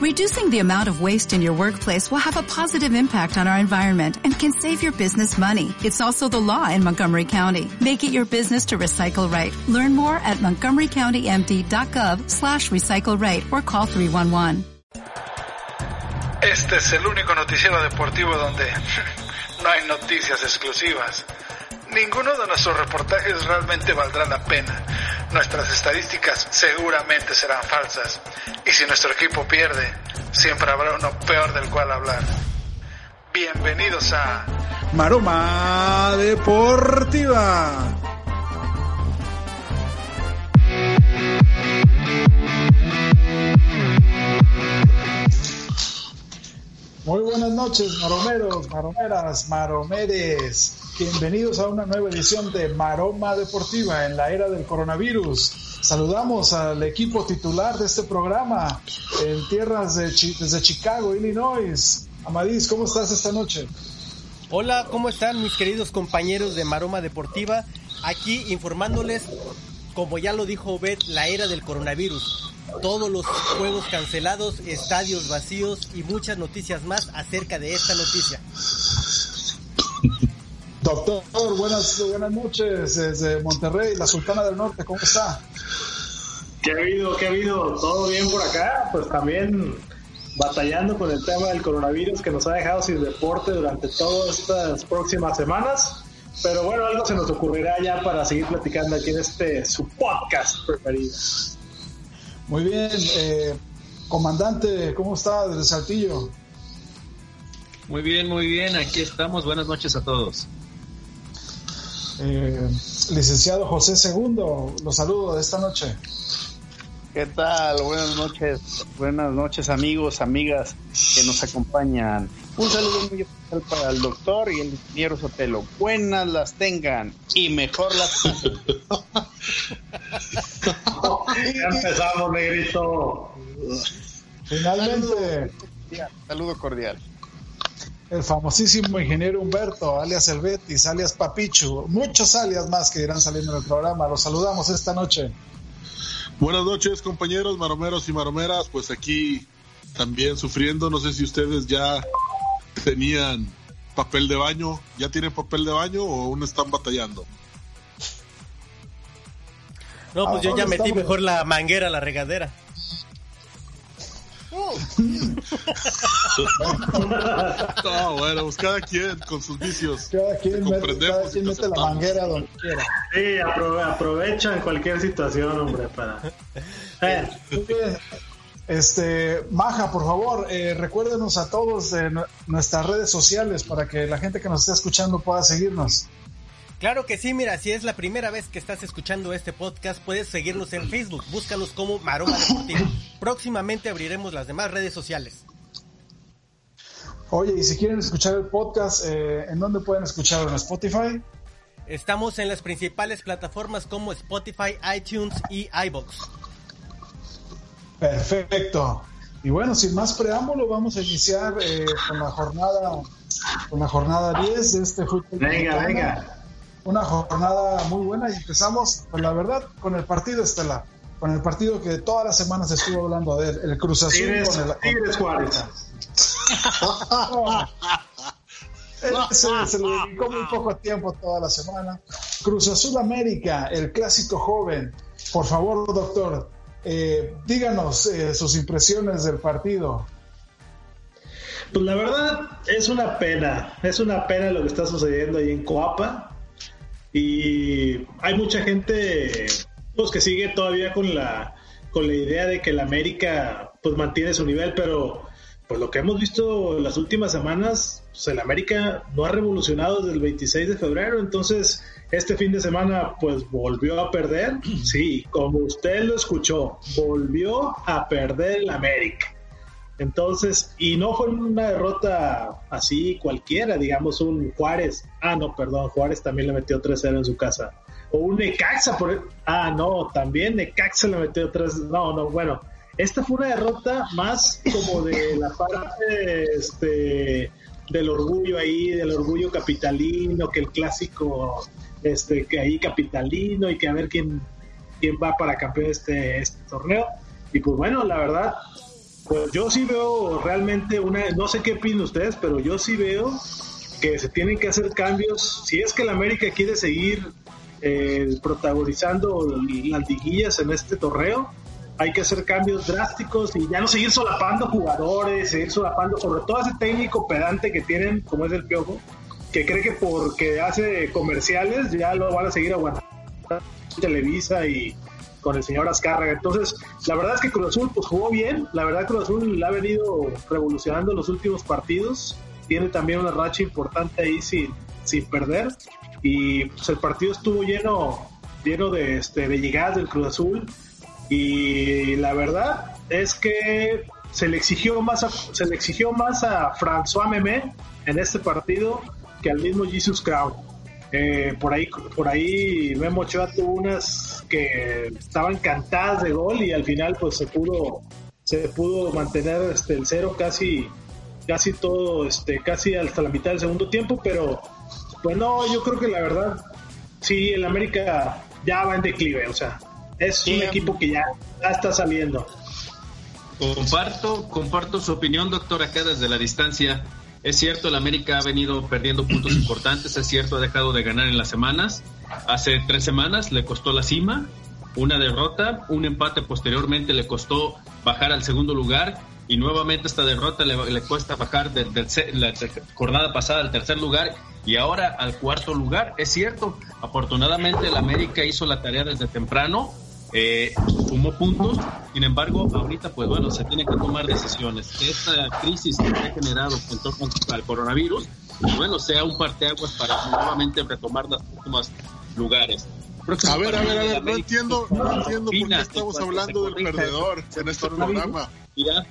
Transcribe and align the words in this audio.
Reducing 0.00 0.48
the 0.48 0.60
amount 0.60 0.88
of 0.88 1.02
waste 1.02 1.34
in 1.34 1.42
your 1.42 1.52
workplace 1.52 2.10
will 2.10 2.24
have 2.24 2.38
a 2.38 2.42
positive 2.42 2.94
impact 2.94 3.36
on 3.36 3.46
our 3.46 3.58
environment 3.58 4.16
and 4.24 4.32
can 4.32 4.50
save 4.50 4.82
your 4.82 4.92
business 4.92 5.36
money. 5.36 5.74
It's 5.84 6.00
also 6.00 6.26
the 6.26 6.40
law 6.40 6.70
in 6.70 6.82
Montgomery 6.82 7.26
County. 7.26 7.70
Make 7.82 8.02
it 8.02 8.10
your 8.10 8.24
business 8.24 8.64
to 8.72 8.78
recycle 8.78 9.30
right. 9.30 9.52
Learn 9.68 9.94
more 9.94 10.16
at 10.16 10.38
montgomerycountymd.gov 10.38 12.30
slash 12.30 12.70
recycle 12.70 13.20
right 13.20 13.44
or 13.52 13.60
call 13.60 13.84
311. 13.84 14.64
Este 16.40 16.76
es 16.76 16.92
el 16.94 17.06
único 17.06 17.34
noticiero 17.34 17.82
deportivo 17.82 18.34
donde 18.38 18.72
no 19.62 19.68
hay 19.68 19.86
noticias 19.86 20.42
exclusivas. 20.42 21.26
Ninguno 21.94 22.36
de 22.36 22.46
nuestros 22.46 22.76
reportajes 22.76 23.44
realmente 23.46 23.92
valdrá 23.92 24.24
la 24.26 24.44
pena. 24.44 24.80
Nuestras 25.32 25.72
estadísticas 25.72 26.46
seguramente 26.50 27.34
serán 27.34 27.62
falsas. 27.64 28.20
Y 28.64 28.70
si 28.70 28.86
nuestro 28.86 29.10
equipo 29.12 29.46
pierde, 29.48 29.92
siempre 30.30 30.70
habrá 30.70 30.94
uno 30.94 31.10
peor 31.26 31.52
del 31.52 31.68
cual 31.68 31.90
hablar. 31.90 32.22
Bienvenidos 33.34 34.12
a 34.12 34.46
Maroma 34.92 36.14
Deportiva. 36.16 37.72
Muy 47.04 47.20
buenas 47.22 47.50
noches, 47.50 47.92
maromeros, 48.00 48.70
maromeras, 48.70 49.48
maromeres. 49.48 50.89
Bienvenidos 51.00 51.58
a 51.60 51.68
una 51.68 51.86
nueva 51.86 52.10
edición 52.10 52.52
de 52.52 52.68
Maroma 52.74 53.34
Deportiva 53.34 54.04
en 54.04 54.18
la 54.18 54.30
era 54.32 54.50
del 54.50 54.66
coronavirus. 54.66 55.78
Saludamos 55.80 56.52
al 56.52 56.82
equipo 56.82 57.24
titular 57.24 57.78
de 57.78 57.86
este 57.86 58.02
programa 58.02 58.82
en 59.24 59.48
tierras 59.48 59.94
de 59.94 60.08
desde 60.10 60.60
Chicago, 60.60 61.16
Illinois. 61.16 62.06
Amadís, 62.26 62.68
¿cómo 62.68 62.84
estás 62.84 63.10
esta 63.12 63.32
noche? 63.32 63.66
Hola, 64.50 64.88
¿cómo 64.90 65.08
están 65.08 65.42
mis 65.42 65.54
queridos 65.54 65.90
compañeros 65.90 66.54
de 66.54 66.66
Maroma 66.66 67.00
Deportiva? 67.00 67.64
Aquí 68.02 68.44
informándoles, 68.48 69.22
como 69.94 70.18
ya 70.18 70.34
lo 70.34 70.44
dijo 70.44 70.74
Obed, 70.74 70.98
la 71.06 71.28
era 71.28 71.48
del 71.48 71.62
coronavirus. 71.62 72.52
Todos 72.82 73.10
los 73.10 73.24
juegos 73.24 73.86
cancelados, 73.90 74.60
estadios 74.66 75.30
vacíos 75.30 75.88
y 75.94 76.02
muchas 76.02 76.36
noticias 76.36 76.82
más 76.82 77.08
acerca 77.14 77.58
de 77.58 77.72
esta 77.72 77.94
noticia. 77.94 78.38
Doctor, 80.82 81.22
buenas, 81.58 82.02
buenas 82.08 82.30
noches 82.32 82.96
desde 82.96 83.42
Monterrey, 83.42 83.96
la 83.96 84.06
Sultana 84.06 84.42
del 84.44 84.56
Norte, 84.56 84.82
¿cómo 84.82 84.98
está? 84.98 85.38
¿Qué 86.62 86.70
ha 86.70 86.74
habido? 86.74 87.14
¿Qué 87.16 87.26
ha 87.26 87.28
habido? 87.28 87.74
¿Todo 87.78 88.08
bien 88.08 88.30
por 88.30 88.40
acá? 88.40 88.88
Pues 88.90 89.06
también 89.08 89.74
batallando 90.36 90.96
con 90.96 91.10
el 91.10 91.22
tema 91.22 91.48
del 91.48 91.60
coronavirus 91.60 92.22
que 92.22 92.30
nos 92.30 92.46
ha 92.46 92.54
dejado 92.54 92.80
sin 92.80 93.02
deporte 93.02 93.52
durante 93.52 93.88
todas 93.88 94.38
estas 94.38 94.84
próximas 94.86 95.36
semanas. 95.36 96.02
Pero 96.42 96.64
bueno, 96.64 96.86
algo 96.86 97.04
se 97.04 97.14
nos 97.14 97.30
ocurrirá 97.30 97.74
ya 97.82 98.00
para 98.02 98.24
seguir 98.24 98.46
platicando 98.46 98.96
aquí 98.96 99.10
en 99.10 99.18
este 99.18 99.64
su 99.66 99.86
podcast 99.86 100.64
preferido. 100.66 101.14
Muy 102.48 102.64
bien, 102.64 102.90
eh, 103.16 103.54
comandante, 104.08 104.94
¿cómo 104.94 105.12
está 105.12 105.46
desde 105.48 105.64
Saltillo? 105.64 106.30
Muy 107.88 108.00
bien, 108.00 108.28
muy 108.28 108.46
bien, 108.46 108.76
aquí 108.76 109.02
estamos. 109.02 109.44
Buenas 109.44 109.66
noches 109.66 109.94
a 109.94 110.02
todos. 110.02 110.48
Eh, 112.22 112.68
licenciado 113.14 113.66
José 113.66 113.96
Segundo, 113.96 114.74
los 114.84 114.96
saludo 114.96 115.36
de 115.36 115.40
esta 115.40 115.58
noche. 115.58 115.96
¿Qué 117.14 117.24
tal? 117.24 117.82
Buenas 117.82 118.14
noches, 118.14 118.60
buenas 118.98 119.32
noches 119.32 119.70
amigos, 119.70 120.20
amigas 120.20 120.76
que 121.14 121.24
nos 121.24 121.42
acompañan. 121.42 122.28
Un 122.58 122.68
saludo 122.68 123.08
muy 123.10 123.22
especial 123.22 123.62
para 123.70 123.90
el 123.90 124.02
doctor 124.02 124.52
y 124.52 124.60
el 124.60 124.66
ingeniero 124.68 125.16
Sotelo. 125.16 125.64
Buenas 125.78 126.26
las 126.28 126.52
tengan 126.52 127.14
y 127.34 127.48
mejor 127.48 127.94
las 127.94 128.22
ya 131.54 131.68
empezamos, 131.70 132.32
negrito. 132.32 133.30
Finalmente, 134.44 135.50
saludo 136.28 136.58
cordial. 136.58 136.98
El 138.10 138.24
famosísimo 138.24 138.98
ingeniero 138.98 139.40
Humberto, 139.40 140.00
alias 140.00 140.26
El 140.28 140.40
Betis, 140.40 140.84
alias 140.86 141.12
Papichu, 141.12 141.86
muchos 141.86 142.34
alias 142.34 142.68
más 142.68 142.90
que 142.90 143.02
irán 143.02 143.20
saliendo 143.20 143.52
en 143.52 143.58
el 143.58 143.64
programa. 143.64 144.08
Los 144.08 144.22
saludamos 144.22 144.68
esta 144.68 144.92
noche. 144.92 145.30
Buenas 146.40 146.64
noches, 146.64 147.02
compañeros 147.02 147.56
maromeros 147.56 148.08
y 148.08 148.12
maromeras. 148.12 148.68
Pues 148.68 148.90
aquí 148.90 149.46
también 149.96 150.36
sufriendo. 150.36 150.90
No 150.90 150.98
sé 150.98 151.12
si 151.12 151.22
ustedes 151.22 151.68
ya 151.68 152.04
tenían 152.82 153.46
papel 153.94 154.26
de 154.26 154.34
baño. 154.34 154.80
¿Ya 154.98 155.08
tienen 155.08 155.30
papel 155.30 155.64
de 155.64 155.70
baño 155.70 156.02
o 156.02 156.24
aún 156.24 156.42
están 156.42 156.68
batallando? 156.68 157.24
No, 160.16 160.28
pues 160.32 160.42
yo 160.42 160.56
ya 160.56 160.66
metí 160.66 160.92
mejor 160.92 161.20
la 161.20 161.44
manguera 161.44 161.88
la 161.88 162.00
regadera. 162.00 162.52
No, 167.84 168.16
bueno, 168.16 168.42
pues 168.44 168.56
cada 168.56 168.80
quien 168.80 169.18
con 169.28 169.40
sus 169.42 169.58
vicios. 169.58 170.08
Cada 170.10 170.36
quien, 170.38 170.64
mete, 170.64 170.98
cada 170.98 171.30
quien 171.30 171.44
mete 171.44 171.68
la 171.68 171.76
manguera 171.76 172.26
donde 172.26 172.48
quiera. 172.60 172.82
Sí, 173.12 173.38
aprove 173.38 173.82
aprovecha 173.82 174.54
en 174.54 174.60
cualquier 174.60 175.00
situación, 175.00 175.58
hombre, 175.58 175.88
para... 175.88 176.20
Eh. 177.02 177.28
Este, 178.68 179.42
Maja, 179.50 179.90
por 179.90 180.04
favor, 180.04 180.46
eh, 180.48 180.74
recuérdenos 180.74 181.36
a 181.38 181.50
todos 181.50 181.90
de 181.90 182.12
nuestras 182.46 182.86
redes 182.86 183.10
sociales 183.10 183.64
para 183.64 183.88
que 183.88 184.06
la 184.06 184.18
gente 184.18 184.40
que 184.40 184.48
nos 184.48 184.60
está 184.60 184.74
escuchando 184.74 185.18
pueda 185.18 185.42
seguirnos. 185.42 186.06
Claro 186.80 187.04
que 187.04 187.18
sí, 187.18 187.34
mira, 187.34 187.58
si 187.58 187.72
es 187.72 187.84
la 187.84 187.92
primera 187.92 188.30
vez 188.30 188.48
que 188.48 188.58
estás 188.58 188.82
escuchando 188.82 189.34
este 189.34 189.52
podcast, 189.52 190.00
puedes 190.00 190.28
seguirnos 190.28 190.72
en 190.72 190.88
Facebook, 190.88 191.22
búscalos 191.30 191.72
como 191.72 191.98
Maroma 191.98 192.38
Deportivo. 192.38 192.86
Próximamente 193.20 193.90
abriremos 193.90 194.32
las 194.32 194.46
demás 194.46 194.70
redes 194.70 194.94
sociales. 194.94 195.44
Oye, 197.28 197.52
y 197.58 197.62
si 197.64 197.76
quieren 197.76 197.98
escuchar 197.98 198.34
el 198.34 198.46
podcast, 198.46 199.04
eh, 199.06 199.44
¿en 199.50 199.58
dónde 199.58 199.80
pueden 199.80 200.04
escucharlo? 200.04 200.48
¿En 200.48 200.54
Spotify? 200.54 201.22
Estamos 201.86 202.38
en 202.38 202.48
las 202.48 202.62
principales 202.62 203.20
plataformas 203.20 203.86
como 203.86 204.12
Spotify, 204.12 204.78
iTunes 204.96 205.34
y 205.50 205.68
iBox. 205.84 206.16
Perfecto. 207.98 209.02
Y 209.42 209.50
bueno, 209.50 209.74
sin 209.74 209.94
más 209.94 210.14
preámbulo, 210.14 210.66
vamos 210.66 210.96
a 210.96 211.02
iniciar 211.02 211.56
eh, 211.60 211.84
con 212.08 212.18
la 212.18 212.30
jornada 212.30 213.02
con 213.68 213.80
la 213.80 213.88
jornada 213.88 214.40
10 214.40 214.72
de 214.72 214.82
este 214.82 215.04
fútbol. 215.04 215.38
Venga, 215.38 215.76
venga 215.84 216.39
una 216.84 217.02
jornada 217.02 217.84
muy 217.84 218.06
buena 218.06 218.30
y 218.30 218.34
empezamos, 218.34 219.04
pues 219.10 219.22
la 219.22 219.32
verdad, 219.32 219.64
con 219.80 219.94
el 219.94 220.04
partido 220.04 220.42
estelar, 220.42 220.84
con 221.18 221.32
el 221.32 221.42
partido 221.42 221.80
que 221.80 221.98
todas 221.98 222.24
las 222.24 222.38
semanas 222.38 222.70
estuvo 222.70 223.04
hablando 223.04 223.36
de 223.36 223.50
él, 223.50 223.60
el 223.64 223.78
Cruz 223.78 224.02
Azul 224.02 224.42
con 224.46 224.68
el 224.68 224.76
Tigres 224.78 225.16
Juárez. 225.16 225.64
se, 229.30 229.48
se, 229.66 229.78
le 229.78 229.88
dedicó 229.88 230.30
muy 230.30 230.46
poco 230.50 230.76
tiempo 230.76 231.12
toda 231.20 231.40
la 231.40 231.50
semana. 231.50 232.00
Cruz 232.42 232.68
Azul 232.68 232.96
América, 232.98 233.66
el 233.66 233.92
clásico 233.92 234.38
joven. 234.38 234.92
Por 235.32 235.46
favor, 235.46 235.92
doctor, 235.94 236.50
eh, 236.84 237.36
díganos 237.46 238.06
eh, 238.06 238.34
sus 238.34 238.56
impresiones 238.56 239.24
del 239.24 239.38
partido. 239.38 240.06
Pues 241.72 241.84
la 241.84 241.94
verdad 241.94 242.40
es 242.66 242.88
una 242.88 243.18
pena, 243.18 243.78
es 243.82 244.00
una 244.00 244.26
pena 244.26 244.50
lo 244.50 244.62
que 244.62 244.68
está 244.68 244.86
sucediendo 244.86 245.38
ahí 245.38 245.50
en 245.50 245.64
Coapa. 245.64 246.29
Y 247.12 248.06
hay 248.20 248.34
mucha 248.36 248.62
gente 248.62 249.46
pues 249.94 250.10
que 250.10 250.20
sigue 250.20 250.48
todavía 250.48 250.92
con 250.92 251.14
la 251.14 251.54
con 251.90 252.06
la 252.06 252.14
idea 252.14 252.46
de 252.46 252.60
que 252.60 252.70
el 252.70 252.80
América 252.80 253.72
pues 253.82 253.96
mantiene 253.96 254.32
su 254.32 254.46
nivel, 254.46 254.74
pero 254.74 255.26
pues 255.66 255.78
lo 255.78 255.90
que 255.90 256.00
hemos 256.00 256.18
visto 256.18 256.76
en 256.76 256.82
las 256.82 256.96
últimas 256.96 257.30
semanas, 257.30 258.04
pues 258.10 258.26
el 258.28 258.40
América 258.40 259.04
no 259.14 259.24
ha 259.24 259.30
revolucionado 259.30 260.00
desde 260.00 260.14
el 260.14 260.20
26 260.20 260.68
de 260.68 260.76
febrero, 260.76 261.20
entonces 261.20 261.84
este 262.10 262.36
fin 262.36 262.50
de 262.50 262.60
semana 262.60 263.14
pues 263.20 263.48
volvió 263.50 264.00
a 264.00 264.10
perder, 264.10 264.54
sí, 264.84 265.24
como 265.30 265.58
usted 265.58 266.04
lo 266.04 266.16
escuchó, 266.16 266.78
volvió 266.96 267.72
a 267.86 268.08
perder 268.08 268.62
el 268.62 268.70
América. 268.70 269.34
Entonces, 270.00 270.74
y 270.78 270.96
no 270.96 271.14
fue 271.14 271.28
una 271.28 271.72
derrota 271.72 272.62
así 272.70 273.18
cualquiera, 273.20 273.76
digamos 273.76 274.22
un 274.22 274.50
Juárez. 274.52 275.04
Ah, 275.20 275.36
no, 275.36 275.54
perdón, 275.54 275.90
Juárez 275.90 276.22
también 276.22 276.48
le 276.48 276.54
metió 276.54 276.80
3-0 276.80 277.18
en 277.18 277.24
su 277.26 277.36
casa. 277.36 277.74
O 278.10 278.16
un 278.16 278.36
Necaxa, 278.36 278.96
por... 278.96 279.28
ah, 279.44 279.70
no, 279.76 280.10
también 280.14 280.56
Necaxa 280.56 281.06
le 281.06 281.18
metió 281.18 281.50
3 281.50 281.80
No, 281.90 282.16
no, 282.16 282.30
bueno, 282.30 282.62
esta 282.96 283.22
fue 283.22 283.36
una 283.36 283.48
derrota 283.48 284.08
más 284.14 284.62
como 284.72 285.02
de 285.02 285.36
la 285.36 285.50
parte 285.50 286.44
este, 286.56 287.50
del 287.90 288.08
orgullo 288.08 288.56
ahí, 288.56 288.92
del 288.92 289.12
orgullo 289.12 289.50
capitalino, 289.50 290.48
que 290.48 290.60
el 290.60 290.70
clásico, 290.70 291.62
este, 292.02 292.46
que 292.46 292.58
ahí 292.58 292.78
capitalino 292.78 293.68
y 293.68 293.76
que 293.76 293.86
a 293.86 293.92
ver 293.92 294.08
quién, 294.08 294.40
quién 294.98 295.16
va 295.22 295.36
para 295.36 295.58
campeón 295.58 295.90
este, 295.90 296.38
este 296.38 296.58
torneo. 296.70 297.04
Y 297.52 297.60
pues 297.60 297.76
bueno, 297.76 298.02
la 298.02 298.16
verdad, 298.16 298.54
pues 299.30 299.52
yo 299.52 299.70
sí 299.70 299.84
veo 299.84 300.40
realmente 300.42 300.98
una, 300.98 301.30
no 301.36 301.46
sé 301.46 301.62
qué 301.62 301.74
opinan 301.74 302.00
ustedes, 302.00 302.34
pero 302.34 302.58
yo 302.58 302.80
sí 302.80 302.96
veo 302.96 303.30
que 304.00 304.18
se 304.18 304.28
tienen 304.28 304.58
que 304.58 304.66
hacer 304.66 304.90
cambios. 304.90 305.62
Si 305.66 305.80
es 305.80 305.92
que 305.92 306.02
el 306.02 306.08
América 306.08 306.48
quiere 306.50 306.74
seguir 306.74 307.30
eh, 307.80 308.36
protagonizando 308.42 309.46
las 309.84 310.08
liguillas 310.08 310.58
en 310.58 310.72
este 310.72 310.96
torneo, 310.96 311.48
hay 311.96 312.12
que 312.12 312.22
hacer 312.22 312.44
cambios 312.44 312.88
drásticos 312.88 313.54
y 313.54 313.68
ya 313.68 313.80
no 313.80 313.86
seguir 313.86 314.10
solapando 314.10 314.66
jugadores, 314.66 315.50
seguir 315.50 315.70
solapando 315.70 316.18
sobre 316.18 316.40
todo 316.44 316.62
ese 316.62 316.72
técnico 316.80 317.28
pedante 317.28 317.70
que 317.70 317.82
tienen, 317.82 318.22
como 318.22 318.46
es 318.46 318.52
el 318.52 318.64
Piojo, 318.64 318.98
que 319.52 319.64
cree 319.64 319.80
que 319.80 319.92
porque 319.92 320.60
hace 320.60 321.08
comerciales 321.12 321.92
ya 321.92 322.16
lo 322.16 322.34
van 322.34 322.46
a 322.46 322.50
seguir 322.50 322.72
aguantando 322.72 323.06
Televisa 324.00 324.66
y 324.66 324.96
con 325.40 325.56
el 325.56 325.62
señor 325.62 325.88
Azcárraga. 325.88 326.32
Entonces, 326.32 326.74
la 327.06 327.14
verdad 327.14 327.34
es 327.34 327.40
que 327.40 327.50
Cruz 327.50 327.68
Azul 327.68 327.90
pues 327.94 328.06
jugó 328.06 328.30
bien, 328.30 328.68
la 328.72 328.84
verdad 328.84 329.06
Cruz 329.06 329.24
Azul 329.24 329.62
ha 329.62 329.70
venido 329.70 330.32
revolucionando 330.48 331.12
los 331.12 331.28
últimos 331.28 331.62
partidos, 331.62 332.36
tiene 332.68 332.88
también 332.88 333.20
una 333.20 333.30
racha 333.30 333.62
importante 333.62 334.22
ahí 334.22 334.40
sin, 334.40 334.72
sin 335.04 335.24
perder 335.26 335.68
y 336.22 336.66
pues 336.66 336.88
el 336.88 336.98
partido 336.98 337.32
estuvo 337.32 337.62
lleno 337.62 338.28
lleno 338.64 338.90
de 338.90 339.16
este 339.16 339.48
de 339.48 339.58
llegadas 339.58 339.96
del 339.96 340.08
Cruz 340.08 340.26
Azul 340.28 340.66
y 341.30 342.16
la 342.16 342.34
verdad 342.34 342.96
es 343.08 343.34
que 343.34 344.04
se 344.32 344.48
le 344.48 344.56
exigió 344.56 345.00
más 345.00 345.24
a, 345.24 345.30
se 345.30 345.64
le 345.66 345.74
exigió 345.74 346.12
más 346.12 346.44
a 346.44 346.74
François 346.74 347.28
Memé 347.28 347.72
en 348.06 348.18
este 348.18 348.38
partido 348.38 349.00
que 349.42 349.50
al 349.50 349.58
mismo 349.60 349.84
Jesus 349.84 350.20
Crown. 350.20 350.52
Eh, 351.12 351.54
por 351.58 351.74
ahí 351.74 351.88
por 352.14 352.28
ahí 352.28 352.94
Memo 352.96 353.22
Ochoa 353.22 353.50
tuvo 353.52 353.72
unas 353.72 354.44
que 354.48 355.08
estaban 355.18 355.56
cantadas 355.56 356.22
de 356.22 356.30
gol 356.30 356.62
y 356.62 356.72
al 356.72 356.84
final 356.84 357.16
pues 357.18 357.36
se 357.36 357.48
pudo 357.48 358.02
se 358.44 358.68
pudo 358.68 359.12
mantener 359.12 359.60
este 359.72 359.94
el 359.94 360.06
cero 360.06 360.36
casi 360.38 360.86
casi 361.48 361.72
todo 361.72 362.26
este 362.26 362.60
casi 362.60 362.94
hasta 362.94 363.22
la 363.22 363.28
mitad 363.28 363.50
del 363.50 363.60
segundo 363.60 363.88
tiempo 363.88 364.20
pero 364.22 364.60
pues 365.20 365.36
no 365.36 365.66
yo 365.72 365.82
creo 365.82 365.98
que 365.98 366.06
la 366.06 366.20
verdad 366.20 366.64
sí 367.20 367.50
el 367.50 367.64
América 367.64 368.44
ya 368.64 368.84
va 368.84 368.94
en 368.94 369.02
declive 369.02 369.48
o 369.48 369.52
sea 369.52 369.80
es 370.20 370.46
un 370.46 370.62
equipo 370.62 370.98
que 370.98 371.08
ya, 371.08 371.24
ya 371.60 371.68
está 371.70 371.92
saliendo. 371.92 372.46
Comparto 373.58 374.48
comparto 374.48 375.00
su 375.00 375.12
opinión 375.12 375.50
doctor 375.50 375.82
acá 375.82 376.04
desde 376.04 376.28
la 376.28 376.38
distancia 376.38 377.02
es 377.42 377.56
cierto, 377.56 377.88
el 377.88 377.94
América 377.94 378.38
ha 378.38 378.42
venido 378.42 378.86
perdiendo 378.86 379.26
puntos 379.26 379.52
importantes, 379.52 380.16
es 380.16 380.26
cierto, 380.26 380.56
ha 380.56 380.60
dejado 380.60 380.92
de 380.92 381.02
ganar 381.02 381.26
en 381.26 381.38
las 381.38 381.48
semanas. 381.48 382.02
Hace 382.46 382.82
tres 382.86 383.04
semanas 383.04 383.50
le 383.50 383.64
costó 383.64 383.92
la 383.92 384.02
cima, 384.02 384.46
una 384.96 385.18
derrota, 385.18 385.86
un 385.88 386.04
empate 386.04 386.42
posteriormente 386.42 387.12
le 387.12 387.26
costó 387.26 387.76
bajar 388.04 388.32
al 388.32 388.42
segundo 388.42 388.74
lugar 388.74 389.18
y 389.48 389.56
nuevamente 389.56 390.06
esta 390.06 390.24
derrota 390.24 390.64
le, 390.64 391.02
cuesta 391.02 391.36
bajar 391.36 391.72
de, 391.72 391.84
la 392.34 392.52
jornada 392.94 393.32
pasada 393.32 393.60
al 393.60 393.70
tercer 393.70 393.98
lugar 393.98 394.34
y 394.66 394.76
ahora 394.76 395.16
al 395.18 395.36
cuarto 395.36 395.74
lugar. 395.74 396.14
Es 396.18 396.30
cierto, 396.32 396.78
afortunadamente 397.00 397.88
el 397.88 397.96
América 397.96 398.44
hizo 398.44 398.66
la 398.66 398.82
tarea 398.82 399.04
desde 399.04 399.26
temprano, 399.26 399.92
eh, 400.32 400.72
sumó 401.08 401.32
puntos, 401.32 401.78
sin 402.12 402.24
embargo, 402.24 402.68
ahorita, 402.72 403.12
pues 403.12 403.28
bueno, 403.28 403.50
se 403.50 403.64
tiene 403.64 403.84
que 403.84 403.96
tomar 403.96 404.26
decisiones. 404.26 404.90
Esta 405.00 405.48
crisis 405.60 405.96
que 405.96 406.08
se 406.08 406.16
ha 406.16 406.32
generado 406.32 406.78
en 406.90 406.98
torno 406.98 407.28
al 407.52 407.62
coronavirus, 407.62 408.28
pues 408.60 408.76
bueno, 408.76 408.98
sea 408.98 409.24
un 409.24 409.36
parteaguas 409.36 409.92
para 409.92 410.14
nuevamente 410.30 410.82
retomar 410.82 411.26
los 411.28 411.42
últimos 411.56 411.90
lugares. 412.36 412.86
a 413.48 413.56
ver, 413.56 413.74
a 413.74 413.80
ver, 413.82 413.98
a 413.98 414.02
ver, 414.02 414.24
no 414.24 414.30
entiendo, 414.32 414.86
no 414.90 415.12
entiendo 415.12 415.50
por 415.50 415.68
qué 415.68 415.80
estamos 415.80 416.20
hablando 416.20 416.70
del 416.70 416.84
perdedor 416.84 417.44
en 417.56 417.68
este 417.68 417.88
programa. 417.88 418.48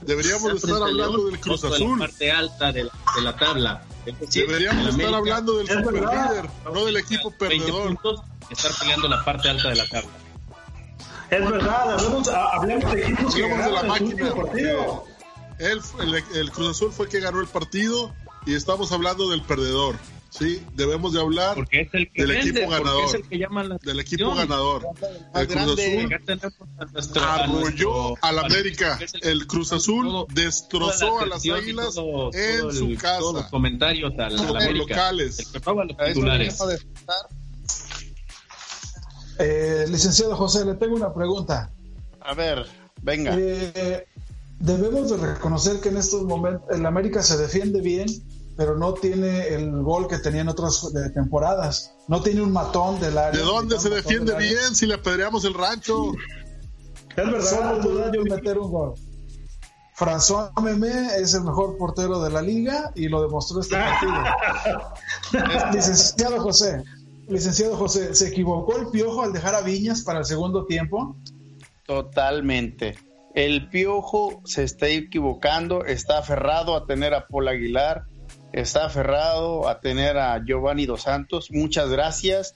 Deberíamos 0.02 0.54
estar 0.54 0.82
hablando 0.82 1.26
del 1.26 1.40
Cruz 1.40 1.64
Azul. 1.64 2.00
La 2.00 2.08
parte 2.08 2.32
alta 2.32 2.72
de 2.72 2.90
la, 3.24 3.36
tabla. 3.36 3.84
Deberíamos 4.32 4.88
estar 4.88 5.14
hablando 5.14 5.58
del 5.58 5.68
super 5.68 5.94
líder, 5.94 6.50
no 6.74 6.86
del 6.86 6.98
equipo 6.98 7.32
perdedor. 7.32 7.98
estar 8.50 8.72
peleando 8.80 9.08
la 9.08 9.24
parte 9.24 9.50
alta 9.50 9.70
de 9.70 9.76
la 9.76 9.88
tabla. 9.88 10.10
Es 11.32 11.52
verdad, 11.52 11.98
hablemos, 12.54 12.92
de 12.92 13.02
equipos 13.04 13.36
que 13.36 13.42
de 13.44 13.72
la 13.72 13.84
máquina. 13.84 14.34
El, 15.60 15.82
el, 16.36 16.52
Cruz 16.52 16.70
Azul 16.70 16.92
fue 16.92 17.10
que 17.10 17.20
ganó 17.20 17.42
el 17.42 17.48
partido 17.48 18.14
y 18.46 18.56
estamos 18.56 18.92
hablando 18.92 19.30
del 19.30 19.42
perdedor. 19.42 19.96
Sí, 20.30 20.64
debemos 20.74 21.14
de 21.14 21.20
hablar 21.20 21.58
del 21.68 22.32
equipo 22.32 22.70
ganador. 22.70 23.80
del 23.82 24.00
equipo 24.00 24.36
ganador. 24.36 24.88
El 25.34 25.48
Cruz 25.48 25.80
Azul 25.80 27.20
arrolló 27.20 28.16
al 28.24 28.40
América. 28.40 29.00
El 29.22 29.48
Cruz 29.48 29.74
Azul 29.74 30.26
destrozó 30.30 31.20
a 31.20 31.26
las 31.26 31.44
Águilas 31.46 31.96
en 32.34 32.72
su 32.72 32.96
casa. 32.96 33.20
Todos 33.20 33.36
los 33.36 33.46
comentarios 33.48 34.14
al, 34.18 34.40
América. 34.40 34.74
locales. 34.74 35.52
Eh, 39.40 39.86
licenciado 39.88 40.36
José, 40.36 40.66
le 40.66 40.76
tengo 40.76 40.96
una 40.96 41.14
pregunta. 41.14 41.72
A 42.20 42.34
ver, 42.34 42.66
venga. 43.02 43.34
Eh, 43.38 44.06
debemos 44.60 45.10
de 45.10 45.18
reconocer 45.18 45.80
que 45.80 45.90
en 45.90 45.98
estos 45.98 46.24
momentos 46.24 46.70
el 46.72 46.86
América 46.86 47.24
se 47.24 47.38
defiende 47.38 47.80
bien, 47.80 48.08
pero 48.58 48.78
no 48.78 48.94
tiene 48.94 49.48
el 49.48 49.82
gol 49.82 50.10
que 50.10 50.20
tenía 50.20 50.42
en 50.42 50.50
otras 50.50 50.92
temporadas. 51.14 51.94
No 52.10 52.22
tiene 52.22 52.42
un 52.42 52.52
matón 52.52 53.00
del 53.00 53.18
área. 53.18 53.40
¿De 53.40 53.46
dónde 53.46 53.80
se 53.80 53.90
defiende 53.90 54.36
bien 54.36 54.76
si 54.76 54.86
le 54.86 54.96
apedreamos 54.96 55.46
el 55.46 55.54
rancho? 55.54 56.12
Es 57.16 57.26
verdad, 57.26 57.82
Solo 57.82 58.24
meter 58.24 58.60
un 58.60 58.72
gol. 58.72 58.94
François 60.00 60.52
Memé 60.62 61.16
es 61.18 61.34
el 61.34 61.44
mejor 61.44 61.78
portero 61.78 62.22
de 62.22 62.30
la 62.30 62.42
liga 62.42 62.92
y 62.96 63.10
lo 63.10 63.22
demostró 63.22 63.60
este 63.60 63.76
partido. 65.32 65.74
Licenciado 65.74 66.42
José, 66.42 66.84
licenciado 67.30 67.76
José, 67.76 68.16
¿se 68.16 68.30
equivocó 68.30 68.78
el 68.78 68.88
Piojo 68.90 69.22
al 69.22 69.34
dejar 69.34 69.56
a 69.56 69.62
Viñas 69.62 70.04
para 70.04 70.20
el 70.20 70.26
segundo 70.26 70.66
tiempo? 70.66 71.16
Totalmente. 71.86 72.98
El 73.36 73.70
Piojo 73.70 74.42
se 74.46 74.64
está 74.64 74.88
equivocando, 74.88 75.86
está 75.86 76.20
aferrado 76.20 76.76
a 76.76 76.86
tener 76.86 77.14
a 77.14 77.28
Paul 77.28 77.48
Aguilar, 77.48 78.06
está 78.52 78.86
aferrado 78.86 79.68
a 79.68 79.80
tener 79.80 80.18
a 80.18 80.44
Giovanni 80.44 80.86
Dos 80.86 81.04
Santos. 81.04 81.50
Muchas 81.52 81.90
gracias. 81.90 82.56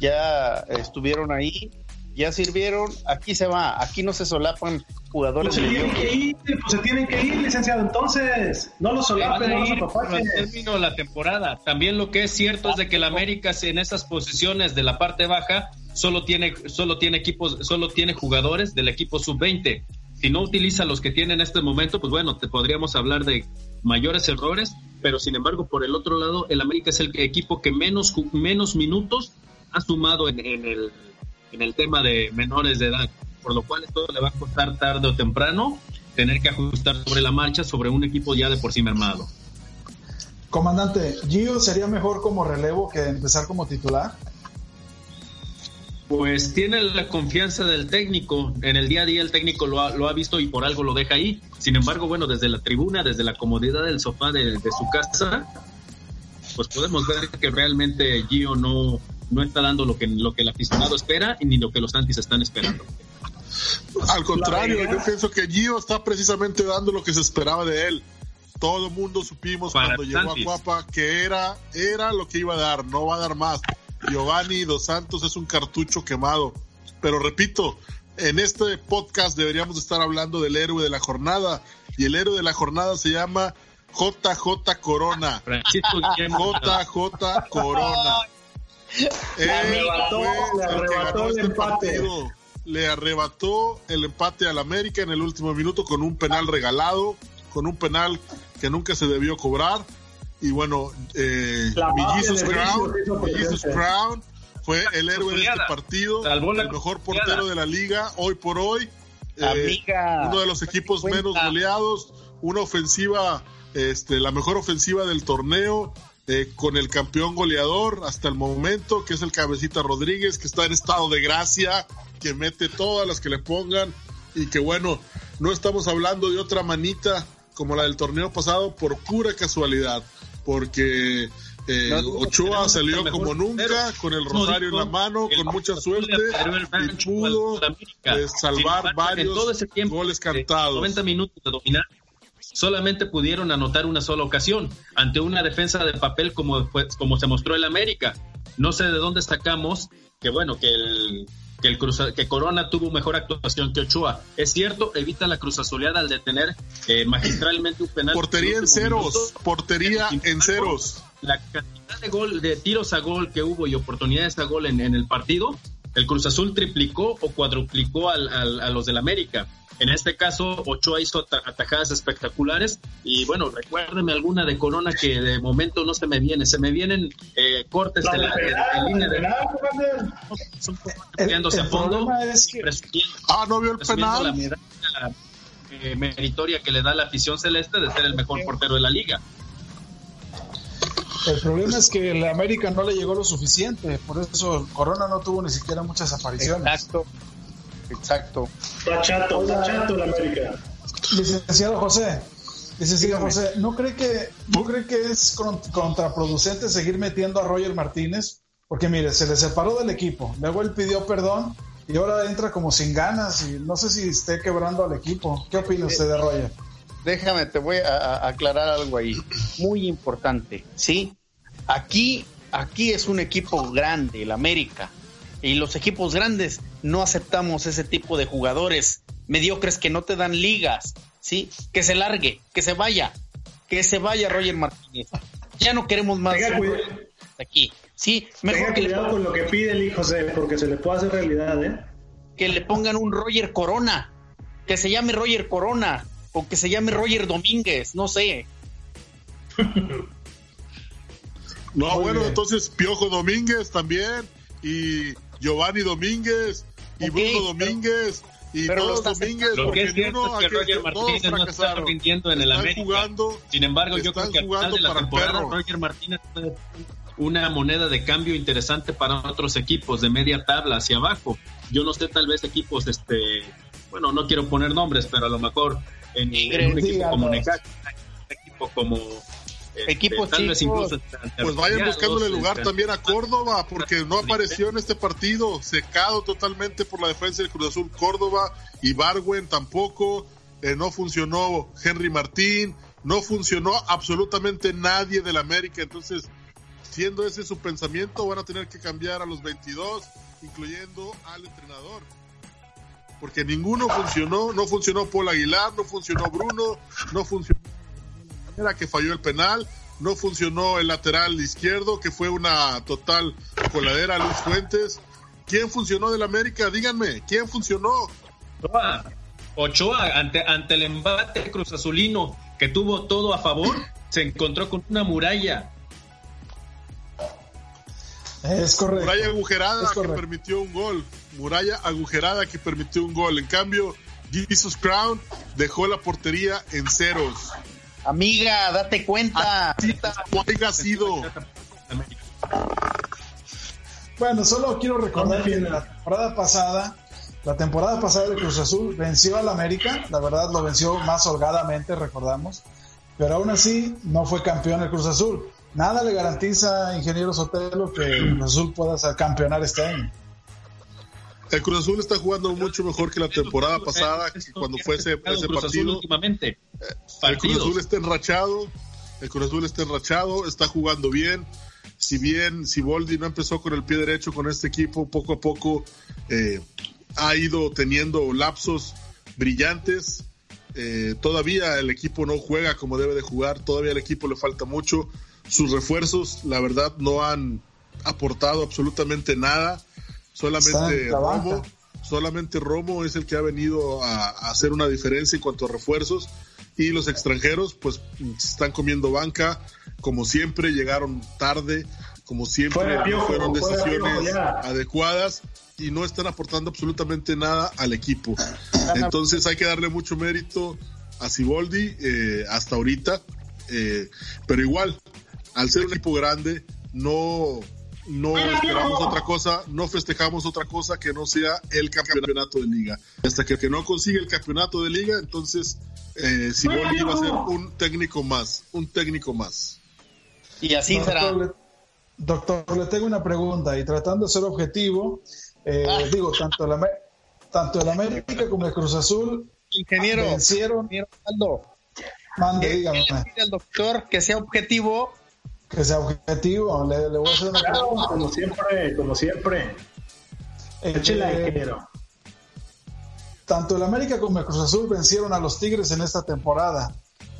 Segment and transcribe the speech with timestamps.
[0.00, 1.70] Ya estuvieron ahí,
[2.14, 2.90] ya sirvieron.
[3.06, 5.54] Aquí se va, aquí no se solapan jugadores.
[5.54, 7.80] Pues se tienen que ir, pues se tienen que ir, licenciado.
[7.80, 9.78] Entonces, no lo solapen,
[10.64, 11.58] no la temporada.
[11.64, 14.98] También lo que es cierto es de que el América en esas posiciones de la
[14.98, 19.84] parte baja solo tiene, solo tiene equipos, solo tiene jugadores del equipo sub-20.
[20.14, 23.44] Si no utiliza los que tiene en este momento, pues bueno, te podríamos hablar de
[23.82, 27.72] mayores errores, pero sin embargo, por el otro lado, el América es el equipo que
[27.72, 29.32] menos, menos minutos
[29.72, 30.92] ha sumado en, el,
[31.52, 33.08] en el tema de menores de edad
[33.42, 35.78] por lo cual esto le va a costar tarde o temprano
[36.14, 39.26] tener que ajustar sobre la marcha sobre un equipo ya de por sí mermado.
[40.50, 44.12] Comandante, ¿Gio sería mejor como relevo que empezar como titular?
[46.08, 48.52] Pues tiene la confianza del técnico.
[48.60, 50.82] En el día a día el técnico lo ha, lo ha visto y por algo
[50.82, 51.40] lo deja ahí.
[51.58, 55.46] Sin embargo, bueno, desde la tribuna, desde la comodidad del sofá de, de su casa,
[56.54, 59.00] pues podemos ver que realmente Gio no,
[59.32, 62.18] no está dando lo que, lo que el aficionado espera ni lo que los antis
[62.18, 62.84] están esperando.
[64.08, 68.02] Al contrario, yo pienso que Gio está precisamente dando lo que se esperaba de él.
[68.58, 72.58] Todo el mundo supimos cuando llegó a Cuapa que era, era lo que iba a
[72.58, 73.60] dar, no va a dar más.
[74.10, 76.52] Giovanni Dos Santos es un cartucho quemado.
[77.00, 77.78] Pero repito,
[78.18, 81.62] en este podcast deberíamos estar hablando del héroe de la jornada.
[81.96, 83.54] Y el héroe de la jornada se llama
[83.94, 85.42] JJ Corona.
[85.72, 88.14] JJ Corona.
[89.38, 92.02] Le arrebató, el empate.
[92.64, 97.16] le arrebató el empate al América en el último minuto con un penal regalado,
[97.52, 98.20] con un penal
[98.60, 99.84] que nunca se debió cobrar.
[100.40, 102.92] Y bueno, eh, Crown,
[103.62, 104.22] Crown
[104.62, 108.88] fue el héroe de este partido, el mejor portero de la liga hoy por hoy.
[109.36, 109.78] Eh,
[110.26, 113.42] uno de los equipos menos goleados, una ofensiva,
[113.74, 115.94] este, la mejor ofensiva del torneo,
[116.28, 120.64] eh, con el campeón goleador hasta el momento, que es el Cabecita Rodríguez, que está
[120.64, 121.86] en estado de gracia,
[122.20, 123.92] que mete todas las que le pongan
[124.34, 125.00] y que bueno,
[125.40, 130.02] no estamos hablando de otra manita como la del torneo pasado por pura casualidad,
[130.44, 131.28] porque
[131.66, 137.04] eh, Ochoa salió como nunca, con el rosario en la mano, con mucha suerte, y
[137.04, 137.60] pudo
[138.04, 139.34] eh, salvar varios
[139.88, 140.76] goles cantados.
[140.76, 141.84] 90 minutos de dominar
[142.52, 147.54] solamente pudieron anotar una sola ocasión ante una defensa de papel como, como se mostró
[147.54, 148.14] el América.
[148.56, 149.88] No sé de dónde sacamos
[150.20, 151.26] que bueno, que el
[151.60, 151.78] que el
[152.14, 154.20] que Corona tuvo mejor actuación que Ochoa.
[154.36, 156.56] Es cierto, evita la cruz azuleada al detener
[156.88, 158.14] eh, magistralmente un penal.
[158.14, 161.02] Portería en ceros, portería en ceros.
[161.20, 164.80] La cantidad de gol, de tiros a gol que hubo y oportunidades a gol en,
[164.80, 165.56] en el partido,
[165.94, 169.46] el Cruz Azul triplicó o cuadruplicó al, al, a los del América.
[169.82, 175.40] En este caso, Ochoa hizo atajadas espectaculares y bueno, recuérdeme alguna de Corona que de
[175.40, 178.32] momento no se me viene, se me vienen eh, cortes de la,
[178.86, 179.28] línea de...
[181.16, 182.08] quedándose a fondo,
[183.28, 184.22] ah, no vio el penal.
[184.22, 184.58] La medalla
[185.72, 188.90] eh, meritoria que le da la afición celeste de ser el mejor portero de la
[188.90, 189.20] liga.
[191.26, 195.18] El problema es que el América no le llegó lo suficiente, por eso Corona no
[195.18, 196.66] tuvo ni siquiera muchas apariciones.
[196.72, 197.04] Exacto.
[197.96, 198.48] Exacto.
[198.78, 200.54] Está chato, está chato el América.
[201.16, 202.20] Licenciado José,
[202.78, 205.36] licenciado José, ¿no cree que no cree que es
[205.72, 208.40] contraproducente seguir metiendo a Roger Martínez?
[208.68, 211.54] Porque mire, se le separó del equipo, luego él pidió perdón
[211.86, 215.46] y ahora entra como sin ganas y no sé si esté quebrando al equipo.
[215.50, 216.50] ¿Qué opina usted de Roger?
[217.04, 219.16] Déjame, te voy a, aclarar algo ahí,
[219.58, 221.16] muy importante, ¿sí?
[221.66, 224.88] Aquí, aquí es un equipo grande, el América,
[225.42, 230.32] y los equipos grandes no aceptamos ese tipo de jugadores mediocres que no te dan
[230.32, 231.50] ligas, ¿sí?
[231.72, 233.12] Que se largue, que se vaya,
[233.68, 235.08] que se vaya Roger Martínez.
[235.58, 236.36] Ya no queremos más
[237.38, 237.72] aquí.
[237.94, 240.02] Sí, mejor que cuidado con lo que pide el hijo
[240.34, 241.84] porque se le puede hacer realidad, ¿eh?
[242.36, 244.12] Que le pongan un Roger Corona,
[244.66, 248.46] que se llame Roger Corona, o que se llame Roger Domínguez, no sé.
[251.74, 254.26] no, bueno, entonces Piojo Domínguez también,
[254.62, 256.64] y Giovanni Domínguez
[257.02, 261.46] y Bruno Domínguez y todos los Domínguez, porque es cierto es que Roger Martínez no
[261.46, 262.82] está rindiendo en el América.
[262.82, 266.54] Jugando, Sin embargo, yo creo que al final de la temporada Roger Martínez puede
[267.16, 271.38] una moneda de cambio interesante para otros equipos de media tabla hacia abajo.
[271.70, 273.16] Yo no sé, tal vez equipos, este,
[273.90, 275.78] bueno, no quiero poner nombres, pero a lo mejor
[276.14, 276.28] en,
[276.72, 277.62] un equipo como Necaxa,
[278.28, 278.98] un equipo como
[279.88, 280.92] equipos chicos.
[281.40, 286.22] pues vayan buscándole lugar este, también a Córdoba, porque no apareció en este partido, secado
[286.22, 290.26] totalmente por la defensa del Cruz Azul Córdoba y Barwen tampoco,
[290.62, 296.28] eh, no funcionó Henry Martín, no funcionó absolutamente nadie del América, entonces,
[296.90, 300.04] siendo ese su pensamiento, van a tener que cambiar a los 22,
[300.42, 302.02] incluyendo al entrenador.
[303.20, 306.76] Porque ninguno funcionó, no funcionó Paul Aguilar, no funcionó Bruno,
[307.12, 307.60] no funcionó
[308.56, 309.66] era que falló el penal,
[310.00, 313.34] no funcionó el lateral izquierdo, que fue una total
[313.72, 315.00] coladera Luis Fuentes.
[315.46, 316.70] ¿Quién funcionó del América?
[316.70, 318.08] Díganme, ¿quién funcionó?
[318.62, 319.04] Ochoa,
[319.54, 323.76] Ochoa ante, ante el embate Cruz Azulino, que tuvo todo a favor,
[324.08, 325.70] se encontró con una muralla.
[328.42, 329.04] Es correcto.
[329.04, 331.04] Muralla agujerada que permitió un gol.
[331.36, 333.38] Muralla agujerada que permitió un gol.
[333.38, 333.94] En cambio,
[334.32, 335.20] Jesus Crown
[335.56, 337.52] dejó la portería en ceros.
[338.04, 339.76] Amiga, date cuenta.
[339.76, 341.22] ha sido.
[344.18, 346.96] Bueno, solo quiero recordar que la temporada pasada,
[347.44, 351.94] la temporada pasada de Cruz Azul venció al América, la verdad lo venció más holgadamente,
[351.94, 352.62] recordamos,
[353.18, 355.48] pero aún así no fue campeón el Cruz Azul.
[355.74, 360.12] Nada le garantiza, ingeniero Sotelo, que Cruz Azul pueda ser campeonar este año.
[361.52, 365.96] El Cruz Azul está jugando mucho mejor que la temporada pasada, cuando fue ese, partido.
[365.96, 366.58] Últimamente.
[367.22, 368.68] El Cruz Azul está enrachado,
[369.20, 371.46] el Cruz Azul está enrachado, está jugando bien.
[371.98, 375.84] Si bien Siboldi no empezó con el pie derecho con este equipo, poco a poco
[376.30, 376.58] eh,
[377.16, 378.94] ha ido teniendo lapsos
[379.36, 380.24] brillantes.
[380.74, 384.64] Eh, todavía el equipo no juega como debe de jugar, todavía al equipo le falta
[384.64, 385.10] mucho.
[385.46, 387.60] Sus refuerzos, la verdad, no han
[388.04, 389.84] aportado absolutamente nada
[390.32, 391.62] solamente robo,
[392.02, 396.28] Solamente Romo es el que ha venido a, hacer una diferencia en cuanto a refuerzos.
[396.76, 398.00] Y los extranjeros pues
[398.38, 399.60] están comiendo banca,
[400.00, 401.86] como siempre llegaron tarde,
[402.24, 405.42] como siempre fueron decisiones adecuadas
[405.78, 408.34] y no están aportando absolutamente nada al equipo.
[408.94, 410.78] Entonces hay que darle mucho mérito
[411.20, 413.20] a Siboldi eh, hasta ahorita,
[413.68, 414.08] eh,
[414.46, 414.98] pero igual,
[415.54, 417.60] al ser un equipo grande, no
[418.12, 422.98] no esperamos otra cosa, no festejamos otra cosa que no sea el campeonato de liga.
[423.24, 425.78] Hasta que, que no consiga el campeonato de liga, entonces
[426.16, 429.80] eh, Siboldi va a ser un técnico más, un técnico más.
[430.60, 431.32] Y así será.
[432.18, 435.22] doctor, le tengo una pregunta y tratando de ser objetivo,
[435.64, 436.02] eh, ah.
[436.12, 436.80] digo, tanto el,
[437.50, 440.84] tanto el América como el Cruz Azul ingeniero, vencieron.
[440.84, 441.08] Ingeniero
[442.36, 443.04] Mande, dígame.
[443.40, 445.12] al doctor que sea objetivo
[445.74, 446.86] que sea objetivo.
[446.86, 448.08] Le, voy a hacer una pregunta.
[448.08, 449.76] Como siempre, como siempre.
[450.82, 451.66] Eh,
[453.44, 456.94] tanto el América como el Cruz Azul vencieron a los Tigres en esta temporada.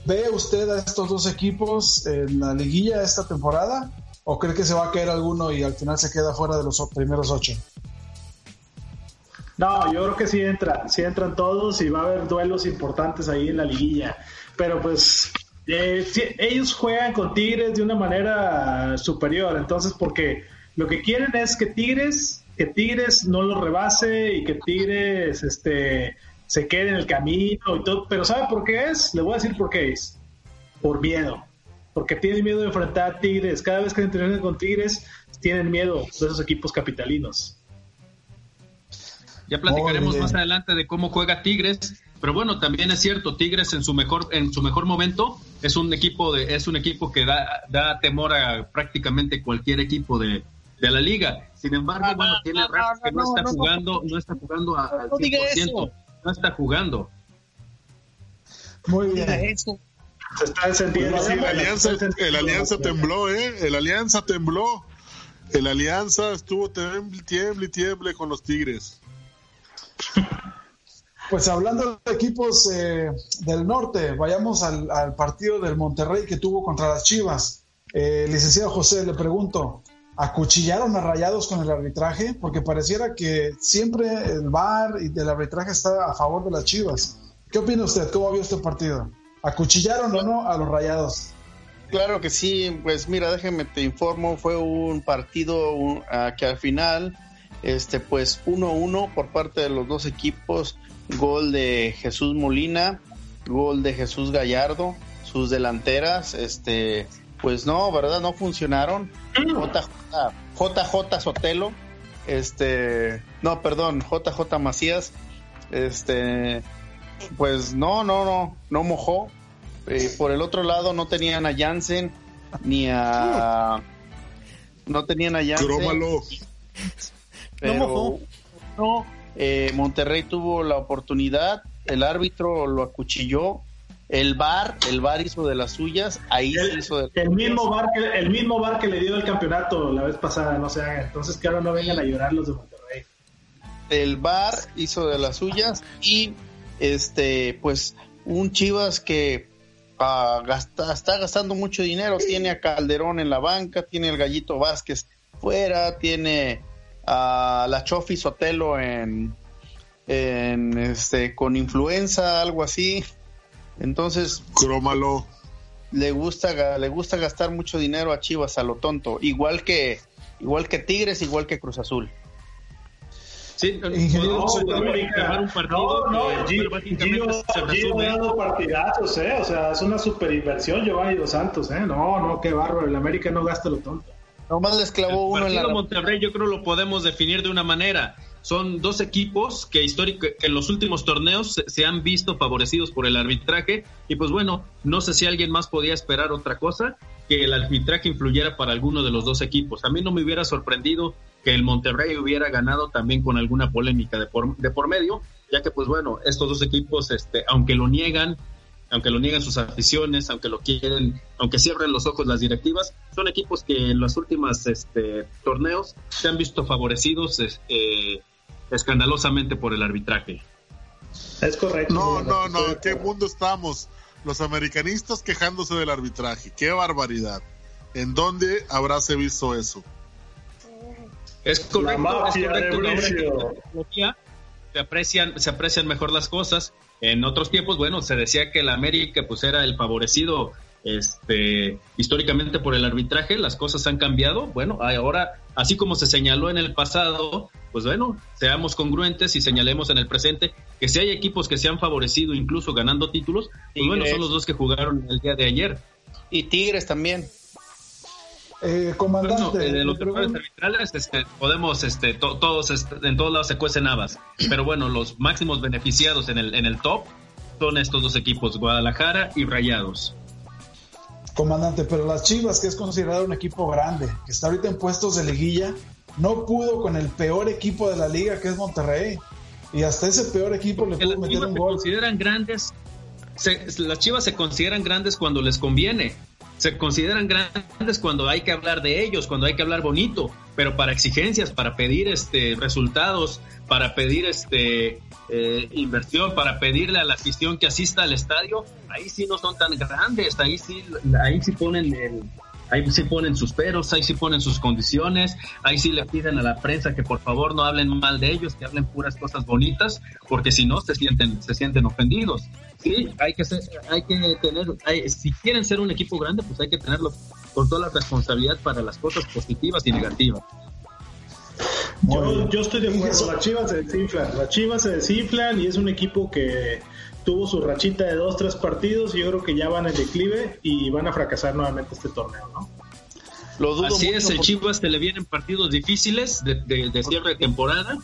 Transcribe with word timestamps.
¿Ve 0.04 0.28
usted 0.30 0.68
a 0.70 0.78
estos 0.78 1.08
dos 1.08 1.26
equipos 1.26 2.06
en 2.06 2.40
la 2.40 2.54
liguilla 2.54 3.02
esta 3.02 3.26
temporada? 3.26 3.90
¿O 4.24 4.38
cree 4.38 4.54
que 4.54 4.64
se 4.64 4.74
va 4.74 4.86
a 4.86 4.90
caer 4.90 5.10
alguno 5.10 5.50
y 5.50 5.62
al 5.62 5.74
final 5.74 5.98
se 5.98 6.10
queda 6.10 6.34
fuera 6.34 6.56
de 6.56 6.64
los 6.64 6.80
primeros 6.94 7.30
ocho? 7.30 7.52
No, 9.58 9.92
yo 9.92 10.02
creo 10.02 10.16
que 10.16 10.26
sí 10.26 10.40
entra, 10.40 10.88
sí 10.88 11.02
entran 11.02 11.36
todos 11.36 11.80
y 11.82 11.88
va 11.88 12.00
a 12.00 12.04
haber 12.04 12.28
duelos 12.28 12.66
importantes 12.66 13.28
ahí 13.28 13.48
en 13.48 13.58
la 13.58 13.64
liguilla. 13.64 14.16
Pero 14.56 14.80
pues 14.80 15.32
eh, 15.66 16.04
ellos 16.38 16.74
juegan 16.74 17.12
con 17.12 17.34
Tigres 17.34 17.74
de 17.74 17.82
una 17.82 17.94
manera 17.94 18.96
superior, 18.98 19.56
entonces 19.56 19.92
porque 19.98 20.44
lo 20.76 20.86
que 20.86 21.02
quieren 21.02 21.34
es 21.34 21.56
que 21.56 21.66
Tigres, 21.66 22.44
que 22.56 22.66
Tigres 22.66 23.24
no 23.24 23.42
lo 23.42 23.60
rebase 23.60 24.32
y 24.34 24.44
que 24.44 24.58
Tigres 24.64 25.42
este, 25.42 26.16
se 26.46 26.68
quede 26.68 26.88
en 26.90 26.96
el 26.96 27.06
camino 27.06 27.76
y 27.76 27.84
todo, 27.84 28.06
pero 28.08 28.24
¿sabe 28.24 28.46
por 28.48 28.64
qué 28.64 28.90
es? 28.90 29.14
Le 29.14 29.22
voy 29.22 29.32
a 29.32 29.36
decir 29.36 29.56
por 29.56 29.70
qué 29.70 29.92
es. 29.92 30.18
Por 30.80 31.00
miedo. 31.00 31.44
Porque 31.94 32.16
tienen 32.16 32.42
miedo 32.42 32.60
de 32.60 32.66
enfrentar 32.66 33.16
a 33.16 33.20
Tigres. 33.20 33.62
Cada 33.62 33.80
vez 33.80 33.92
que 33.94 34.02
entrenan 34.02 34.40
con 34.40 34.56
Tigres, 34.58 35.06
tienen 35.40 35.70
miedo 35.70 36.00
de 36.00 36.08
esos 36.08 36.40
equipos 36.40 36.72
capitalinos. 36.72 37.58
Ya 39.48 39.60
platicaremos 39.60 40.16
más 40.16 40.34
adelante 40.34 40.74
de 40.74 40.86
cómo 40.86 41.10
juega 41.10 41.42
Tigres, 41.42 42.02
pero 42.22 42.34
bueno, 42.34 42.60
también 42.60 42.92
es 42.92 43.00
cierto, 43.00 43.34
Tigres 43.34 43.72
en 43.72 43.82
su 43.82 43.94
mejor 43.94 44.28
en 44.30 44.52
su 44.52 44.62
mejor 44.62 44.86
momento 44.86 45.40
es 45.60 45.74
un 45.74 45.92
equipo 45.92 46.32
de 46.32 46.54
es 46.54 46.68
un 46.68 46.76
equipo 46.76 47.10
que 47.10 47.24
da, 47.24 47.64
da 47.68 47.98
temor 47.98 48.32
a 48.32 48.70
prácticamente 48.70 49.42
cualquier 49.42 49.80
equipo 49.80 50.20
de, 50.20 50.44
la 50.78 51.00
liga. 51.00 51.50
Sin 51.56 51.74
embargo, 51.74 52.06
bueno, 52.14 52.34
tiene 52.44 52.60
rato 52.68 53.00
que 53.02 53.10
no, 53.10 53.24
está 53.24 53.50
jugando, 53.50 54.02
no 54.04 54.18
está 54.18 54.34
jugando 54.36 54.78
al 54.78 55.10
100%, 55.10 55.92
no 56.24 56.30
está 56.30 56.52
jugando. 56.52 57.10
Muy 58.86 59.08
bien. 59.08 59.26
Se 59.56 60.44
está 60.44 60.68
encendiendo. 60.68 61.16
el, 61.26 61.44
alianza, 61.44 61.90
el 62.18 62.36
Alianza 62.36 62.78
tembló, 62.78 63.30
¿eh? 63.30 63.66
El 63.66 63.74
Alianza 63.74 64.24
tembló. 64.24 64.84
El 65.52 65.66
Alianza 65.66 66.30
estuvo 66.30 66.70
tiemble, 66.70 67.20
tiemble, 67.22 67.68
tiemble 67.68 68.14
con 68.14 68.28
los 68.28 68.44
Tigres. 68.44 69.01
Pues 71.32 71.48
hablando 71.48 71.98
de 72.04 72.12
equipos 72.12 72.70
eh, 72.70 73.10
del 73.46 73.66
norte, 73.66 74.12
vayamos 74.12 74.62
al, 74.62 75.14
partido 75.14 75.60
del 75.60 75.78
Monterrey 75.78 76.26
que 76.26 76.36
tuvo 76.36 76.62
contra 76.62 76.90
las 76.90 77.04
Chivas. 77.04 77.64
Eh, 77.94 78.26
licenciado 78.28 78.68
José, 78.68 79.06
le 79.06 79.14
pregunto, 79.14 79.82
¿acuchillaron 80.14 80.94
a 80.94 81.00
Rayados 81.00 81.46
con 81.46 81.60
el 81.60 81.70
arbitraje? 81.70 82.34
Porque 82.34 82.60
pareciera 82.60 83.14
que 83.14 83.52
siempre 83.58 84.08
el 84.24 84.50
VAR 84.50 84.96
y 85.00 85.18
el 85.18 85.26
arbitraje 85.26 85.70
está 85.70 86.04
a 86.04 86.12
favor 86.12 86.44
de 86.44 86.50
las 86.50 86.64
Chivas. 86.64 87.18
¿Qué 87.50 87.60
opina 87.60 87.84
usted? 87.84 88.10
¿Cómo 88.10 88.30
vio 88.30 88.42
este 88.42 88.58
partido? 88.58 89.10
¿Acuchillaron 89.42 90.14
o 90.14 90.22
no 90.22 90.46
a 90.46 90.58
los 90.58 90.68
Rayados? 90.68 91.30
Claro 91.88 92.20
que 92.20 92.28
sí, 92.28 92.78
pues 92.82 93.08
mira, 93.08 93.32
déjeme 93.32 93.64
te 93.64 93.80
informo, 93.80 94.36
fue 94.36 94.58
un 94.58 95.00
partido 95.00 96.02
que 96.36 96.44
al 96.44 96.58
final 96.58 97.16
este, 97.62 98.00
pues 98.00 98.40
1-1 98.46 99.12
por 99.14 99.28
parte 99.28 99.60
de 99.60 99.68
los 99.68 99.88
dos 99.88 100.06
equipos. 100.06 100.76
Gol 101.18 101.52
de 101.52 101.94
Jesús 101.98 102.34
Molina, 102.34 103.00
gol 103.46 103.82
de 103.82 103.94
Jesús 103.94 104.30
Gallardo. 104.30 104.94
Sus 105.24 105.48
delanteras, 105.50 106.34
este, 106.34 107.06
pues 107.40 107.64
no, 107.64 107.90
¿verdad? 107.90 108.20
No 108.20 108.32
funcionaron. 108.32 109.10
JJ, 109.34 109.88
JJ 110.58 111.20
Sotelo, 111.20 111.72
este, 112.26 113.22
no, 113.40 113.62
perdón, 113.62 114.02
JJ 114.02 114.58
Macías, 114.58 115.12
este, 115.70 116.62
pues 117.36 117.74
no, 117.74 118.04
no, 118.04 118.24
no, 118.24 118.56
no 118.70 118.82
mojó. 118.82 119.28
Por 120.16 120.30
el 120.30 120.42
otro 120.42 120.62
lado 120.62 120.92
no 120.92 121.08
tenían 121.08 121.44
a 121.44 121.56
Jansen 121.56 122.12
ni 122.62 122.88
a... 122.88 123.82
No 124.86 125.04
tenían 125.04 125.34
a 125.34 125.44
Jansen 125.44 126.00
no 127.62 128.18
no, 128.76 129.06
eh, 129.36 129.70
Monterrey 129.74 130.22
tuvo 130.22 130.62
la 130.62 130.76
oportunidad, 130.76 131.62
el 131.84 132.02
árbitro 132.02 132.66
lo 132.66 132.82
acuchilló, 132.82 133.60
el 134.08 134.34
bar, 134.34 134.76
el 134.88 135.00
bar 135.00 135.20
hizo 135.20 135.46
de 135.46 135.54
las 135.54 135.72
suyas, 135.72 136.20
ahí 136.28 136.54
el, 136.54 136.78
hizo 136.78 136.98
de 136.98 137.10
el 137.14 137.30
mismo 137.30 137.70
bar 137.70 137.86
que 137.94 138.18
el 138.18 138.30
mismo 138.30 138.60
bar 138.60 138.78
que 138.78 138.88
le 138.88 139.00
dio 139.00 139.16
el 139.16 139.24
campeonato 139.24 139.92
la 139.92 140.02
vez 140.02 140.16
pasada, 140.16 140.58
no 140.58 140.68
se 140.68 140.82
haga, 140.82 141.02
entonces 141.02 141.36
que 141.36 141.48
ahora 141.48 141.60
no 141.60 141.72
vengan 141.72 141.98
a 141.98 142.02
llorar 142.02 142.32
los 142.32 142.46
de 142.46 142.54
Monterrey. 142.54 143.04
El 143.90 144.16
bar 144.16 144.54
hizo 144.76 145.08
de 145.08 145.18
las 145.18 145.36
suyas 145.36 145.82
y 146.00 146.34
este 146.78 147.58
pues 147.60 147.94
un 148.24 148.52
Chivas 148.52 149.00
que 149.00 149.48
ah, 149.98 150.42
gasta, 150.46 150.92
está 150.92 151.18
gastando 151.18 151.54
mucho 151.54 151.82
dinero, 151.82 152.18
tiene 152.18 152.50
a 152.50 152.60
Calderón 152.60 153.18
en 153.18 153.30
la 153.30 153.38
banca, 153.38 153.82
tiene 153.82 154.08
el 154.08 154.16
Gallito 154.18 154.58
Vázquez 154.58 155.06
fuera, 155.40 155.98
tiene 155.98 156.62
a 157.06 157.66
la 157.68 157.84
Chofi 157.84 158.16
Sotelo 158.16 158.78
en, 158.78 159.34
en 160.06 160.78
este 160.78 161.34
con 161.34 161.56
influenza, 161.56 162.40
algo 162.42 162.62
así. 162.62 163.04
Entonces, 163.80 164.42
crómalo. 164.54 165.26
Le 165.90 166.10
gusta 166.10 166.78
le 166.78 166.88
gusta 166.88 167.18
gastar 167.18 167.50
mucho 167.50 167.78
dinero 167.78 168.12
a 168.12 168.20
Chivas 168.20 168.56
a 168.56 168.62
lo 168.62 168.76
tonto, 168.76 169.18
igual 169.20 169.62
que 169.62 170.00
igual 170.40 170.66
que 170.66 170.78
Tigres, 170.78 171.20
igual 171.20 171.46
que 171.46 171.60
Cruz 171.60 171.78
Azul. 171.78 172.10
Sí, 173.62 173.78
no, 173.80 173.88
un 173.88 175.48
partido 175.52 176.04
no, 176.10 176.46
Gio, 176.48 178.36
partidazos, 178.36 179.18
eh, 179.18 179.36
o 179.40 179.44
sea, 179.44 179.70
es 179.70 179.82
una 179.82 179.98
super 179.98 180.32
inversión 180.32 180.84
Giovanni 180.84 181.14
Dos 181.16 181.30
Santos, 181.30 181.70
eh, 181.70 181.78
no, 181.80 182.18
no, 182.18 182.40
qué 182.40 182.52
bárbaro, 182.52 182.88
el 182.88 182.96
América 182.96 183.30
no 183.30 183.44
gasta 183.44 183.68
lo 183.68 183.76
tonto. 183.76 184.10
Nomás 184.52 184.76
les 184.78 184.92
clavó 184.92 185.28
uno 185.28 185.46
en 185.46 185.54
la. 185.54 185.66
Monterrey, 185.66 186.20
yo 186.20 186.30
creo 186.30 186.46
lo 186.46 186.62
podemos 186.62 187.02
definir 187.02 187.42
de 187.42 187.48
una 187.48 187.64
manera. 187.64 188.16
Son 188.42 188.82
dos 188.82 189.00
equipos 189.00 189.64
que, 189.64 189.82
histórico, 189.82 190.26
que 190.38 190.46
en 190.46 190.52
los 190.52 190.68
últimos 190.68 191.06
torneos 191.06 191.58
se, 191.66 191.86
han 191.86 192.02
visto 192.02 192.36
favorecidos 192.36 192.90
por 192.90 193.06
el 193.06 193.16
arbitraje. 193.16 193.84
Y 194.08 194.16
pues 194.16 194.30
bueno, 194.30 194.62
no 194.84 195.00
sé 195.00 195.14
si 195.14 195.24
alguien 195.24 195.50
más 195.50 195.68
podía 195.68 195.94
esperar 195.94 196.32
otra 196.32 196.58
cosa 196.58 196.98
que 197.30 197.44
el 197.44 197.54
arbitraje 197.54 198.10
influyera 198.10 198.58
para 198.58 198.72
alguno 198.72 199.02
de 199.02 199.10
los 199.10 199.24
dos 199.24 199.40
equipos. 199.40 199.86
A 199.86 199.88
mí 199.88 200.02
no 200.02 200.12
me 200.12 200.22
hubiera 200.22 200.44
sorprendido 200.44 201.14
que 201.42 201.54
el 201.54 201.62
Monterrey 201.62 202.18
hubiera 202.18 202.50
ganado 202.50 202.90
también 202.90 203.22
con 203.22 203.38
alguna 203.38 203.70
polémica 203.70 204.18
de 204.18 204.26
por, 204.26 204.54
de 204.58 204.70
por 204.70 204.86
medio, 204.86 205.22
ya 205.50 205.62
que 205.62 205.70
pues 205.70 205.88
bueno, 205.88 206.18
estos 206.26 206.50
dos 206.50 206.60
equipos, 206.60 207.10
este, 207.10 207.42
aunque 207.48 207.74
lo 207.74 207.88
niegan, 207.88 208.36
aunque 208.92 209.10
lo 209.10 209.18
niegan 209.18 209.42
sus 209.42 209.56
aficiones, 209.56 210.30
aunque 210.30 210.48
lo 210.48 210.60
quieren, 210.60 211.20
aunque 211.38 211.58
cierren 211.58 211.90
los 211.92 212.06
ojos 212.06 212.26
las 212.26 212.40
directivas, 212.40 212.94
son 213.14 213.26
equipos 213.26 213.64
que 213.64 213.90
en 213.90 213.98
los 213.98 214.16
últimos 214.16 214.66
este, 214.66 215.26
torneos 215.42 215.96
se 216.10 216.28
han 216.28 216.36
visto 216.36 216.64
favorecidos 216.66 217.40
eh, 217.40 218.20
escandalosamente 218.70 219.56
por 219.56 219.72
el 219.72 219.82
arbitraje. 219.82 220.42
Es 221.40 221.56
correcto. 221.56 221.94
No, 221.94 222.22
no, 222.22 222.48
no, 222.48 222.68
¿en 222.68 222.78
qué 222.80 222.94
mundo 222.94 223.26
estamos? 223.26 223.88
Los 224.24 224.40
americanistas 224.40 225.22
quejándose 225.22 225.74
del 225.74 225.90
arbitraje, 225.90 226.52
qué 226.56 226.70
barbaridad. 226.70 227.42
¿En 227.94 228.14
dónde 228.14 228.64
habráse 228.68 229.16
visto 229.16 229.54
eso? 229.54 229.82
Es 231.44 231.60
correcto, 231.60 232.26
es 232.26 232.46
correcto 232.70 233.54
se 234.72 234.78
aprecian, 234.78 235.38
se 235.38 235.50
aprecian 235.50 235.86
mejor 235.86 236.10
las 236.10 236.28
cosas. 236.28 236.72
En 237.02 237.24
otros 237.24 237.50
tiempos, 237.50 237.76
bueno, 237.76 238.00
se 238.00 238.14
decía 238.14 238.52
que 238.52 238.60
el 238.60 238.68
América 238.68 239.26
pues 239.26 239.42
era 239.42 239.64
el 239.64 239.76
favorecido 239.76 240.52
este, 240.84 241.78
históricamente 241.96 242.60
por 242.60 242.76
el 242.76 242.84
arbitraje, 242.84 243.36
las 243.38 243.56
cosas 243.56 243.86
han 243.88 243.98
cambiado. 243.98 244.46
Bueno, 244.46 244.78
ahora, 244.80 245.40
así 245.56 245.76
como 245.76 245.96
se 245.96 246.06
señaló 246.06 246.48
en 246.48 246.58
el 246.58 246.74
pasado, 246.74 247.50
pues 247.72 247.84
bueno, 247.84 248.16
seamos 248.38 248.76
congruentes 248.76 249.34
y 249.34 249.40
señalemos 249.40 249.90
en 249.90 249.98
el 249.98 250.06
presente 250.06 250.54
que 250.78 250.88
si 250.88 251.00
hay 251.00 251.10
equipos 251.10 251.48
que 251.48 251.58
se 251.58 251.68
han 251.68 251.80
favorecido 251.80 252.34
incluso 252.34 252.72
ganando 252.72 253.10
títulos, 253.10 253.50
pues 253.74 253.86
bueno, 253.86 254.06
son 254.06 254.20
los 254.20 254.30
dos 254.30 254.46
que 254.46 254.52
jugaron 254.52 255.04
el 255.10 255.18
día 255.18 255.34
de 255.34 255.44
ayer. 255.44 255.78
Y 256.30 256.44
Tigres 256.44 256.86
también. 256.86 257.26
Eh, 258.64 258.94
comandante. 258.96 259.58
de 259.58 259.84
los 259.84 259.98
arbitrales 260.00 260.90
este, 260.94 261.26
podemos, 261.40 261.82
este, 261.82 262.14
todos, 262.14 262.70
este, 262.70 262.94
en 263.02 263.16
todos 263.16 263.32
lados 263.32 263.48
se 263.48 263.58
cuecen 263.58 263.88
habas. 263.88 264.18
Pero 264.48 264.64
bueno, 264.64 264.88
los 264.88 265.18
máximos 265.18 265.60
beneficiados 265.60 266.28
en 266.28 266.38
el, 266.38 266.54
en 266.54 266.66
el 266.66 266.80
top 266.80 267.04
son 267.58 267.76
estos 267.76 268.02
dos 268.02 268.14
equipos, 268.14 268.58
Guadalajara 268.58 269.30
y 269.34 269.44
Rayados. 269.46 270.14
Comandante, 271.34 271.84
pero 271.84 272.06
las 272.06 272.22
Chivas, 272.22 272.60
que 272.60 272.68
es 272.68 272.76
considerado 272.76 273.24
un 273.24 273.32
equipo 273.32 273.66
grande, 273.66 274.06
que 274.26 274.32
está 274.32 274.46
ahorita 274.48 274.68
en 274.68 274.78
puestos 274.78 275.16
de 275.16 275.24
liguilla, 275.24 275.74
no 276.18 276.46
pudo 276.46 276.82
con 276.82 276.96
el 276.96 277.08
peor 277.08 277.48
equipo 277.48 277.90
de 277.90 277.96
la 277.96 278.08
liga, 278.08 278.38
que 278.40 278.48
es 278.48 278.56
Monterrey. 278.56 279.18
Y 279.72 279.82
hasta 279.82 280.06
ese 280.06 280.24
peor 280.24 280.54
equipo 280.54 280.84
le 280.86 280.98
pudo 280.98 281.18
meter 281.18 281.46
un 281.46 281.54
gol. 281.54 281.74
consideran 281.74 282.18
grandes, 282.18 282.72
las 283.78 283.98
Chivas 283.98 284.24
se 284.24 284.34
consideran 284.34 284.84
grandes 284.84 285.16
cuando 285.16 285.40
les 285.42 285.58
conviene. 285.58 286.14
Se 286.62 286.78
consideran 286.78 287.26
grandes 287.26 287.98
cuando 287.98 288.28
hay 288.28 288.42
que 288.42 288.52
hablar 288.52 288.82
de 288.82 289.02
ellos, 289.04 289.26
cuando 289.26 289.46
hay 289.46 289.56
que 289.56 289.62
hablar 289.62 289.82
bonito, 289.82 290.30
pero 290.54 290.76
para 290.76 290.92
exigencias, 290.92 291.50
para 291.50 291.74
pedir 291.74 292.06
este 292.06 292.54
resultados, 292.56 293.40
para 293.66 293.96
pedir 293.96 294.26
este 294.26 295.00
eh, 295.28 295.68
inversión 295.72 296.36
para 296.36 296.60
pedirle 296.60 297.00
a 297.00 297.04
la 297.04 297.14
afición 297.14 297.58
que 297.58 297.66
asista 297.66 298.04
al 298.04 298.12
estadio, 298.12 298.64
ahí 298.90 299.08
sí 299.08 299.26
no 299.26 299.38
son 299.38 299.58
tan 299.58 299.76
grandes, 299.76 300.38
ahí 300.38 300.56
sí, 300.56 300.84
ahí 301.20 301.42
sí 301.42 301.50
ponen 301.50 301.92
el, 301.96 302.22
ahí 302.72 302.90
sí 302.90 303.04
ponen 303.04 303.36
sus 303.36 303.52
peros, 303.52 303.92
ahí 303.92 304.02
sí 304.02 304.14
ponen 304.14 304.40
sus 304.40 304.58
condiciones, 304.58 305.36
ahí 305.62 305.76
sí 305.76 305.92
le 305.92 306.06
piden 306.06 306.38
a 306.38 306.42
la 306.42 306.56
prensa 306.56 306.94
que 306.94 307.02
por 307.02 307.20
favor 307.20 307.54
no 307.54 307.64
hablen 307.64 307.88
mal 307.88 308.18
de 308.18 308.32
ellos, 308.32 308.54
que 308.54 308.64
hablen 308.64 308.86
puras 308.86 309.14
cosas 309.16 309.44
bonitas, 309.44 310.00
porque 310.26 310.50
si 310.50 310.64
no 310.64 310.80
se 310.80 310.94
sienten, 310.94 311.42
se 311.42 311.54
sienten 311.54 311.84
ofendidos. 311.84 312.42
Sí, 312.78 313.10
hay 313.18 313.34
que 313.34 313.44
ser, 313.44 313.60
hay 313.90 314.02
que 314.02 314.36
tener, 314.40 314.66
si 315.08 315.32
quieren 315.32 315.64
ser 315.66 315.80
un 315.80 315.90
equipo 315.90 316.18
grande, 316.18 316.42
pues 316.42 316.58
hay 316.60 316.70
que 316.70 316.78
tenerlo 316.78 317.12
con 317.52 317.68
toda 317.68 317.82
la 317.82 317.88
responsabilidad 317.90 318.56
para 318.62 318.80
las 318.80 318.96
cosas 318.96 319.24
positivas 319.26 319.86
y 319.86 319.92
negativas. 319.92 320.42
Yo, 322.08 322.60
estoy 322.60 322.80
de 322.80 322.88
acuerdo, 322.88 323.32
las 323.32 323.40
Chivas 323.40 323.70
se 323.70 323.82
desinflan, 323.82 324.36
las 324.36 324.48
Chivas 324.48 324.82
se 324.82 324.88
desinflan 324.90 325.60
y 325.60 325.66
es 325.66 325.76
un 325.76 325.88
equipo 325.88 326.30
que 326.30 326.80
tuvo 327.24 327.46
su 327.46 327.60
rachita 327.60 328.04
de 328.04 328.16
dos, 328.16 328.36
tres 328.36 328.56
partidos 328.56 329.14
y 329.14 329.20
yo 329.20 329.28
creo 329.28 329.42
que 329.42 329.56
ya 329.56 329.68
van 329.68 329.86
en 329.86 329.94
declive 329.94 330.58
y 330.62 330.90
van 330.90 331.06
a 331.06 331.12
fracasar 331.12 331.54
nuevamente 331.54 331.94
este 331.94 332.08
torneo, 332.08 332.48
¿no? 332.52 332.68
Así 333.86 334.08
es, 334.08 334.28
el 334.30 334.40
Chivas 334.40 334.78
se 334.78 334.88
le 334.88 334.98
vienen 334.98 335.24
partidos 335.24 335.70
difíciles 335.70 336.42
de, 336.42 336.54
de, 336.54 337.02
cierre 337.02 337.30
de 337.30 337.36
temporada. 337.36 337.96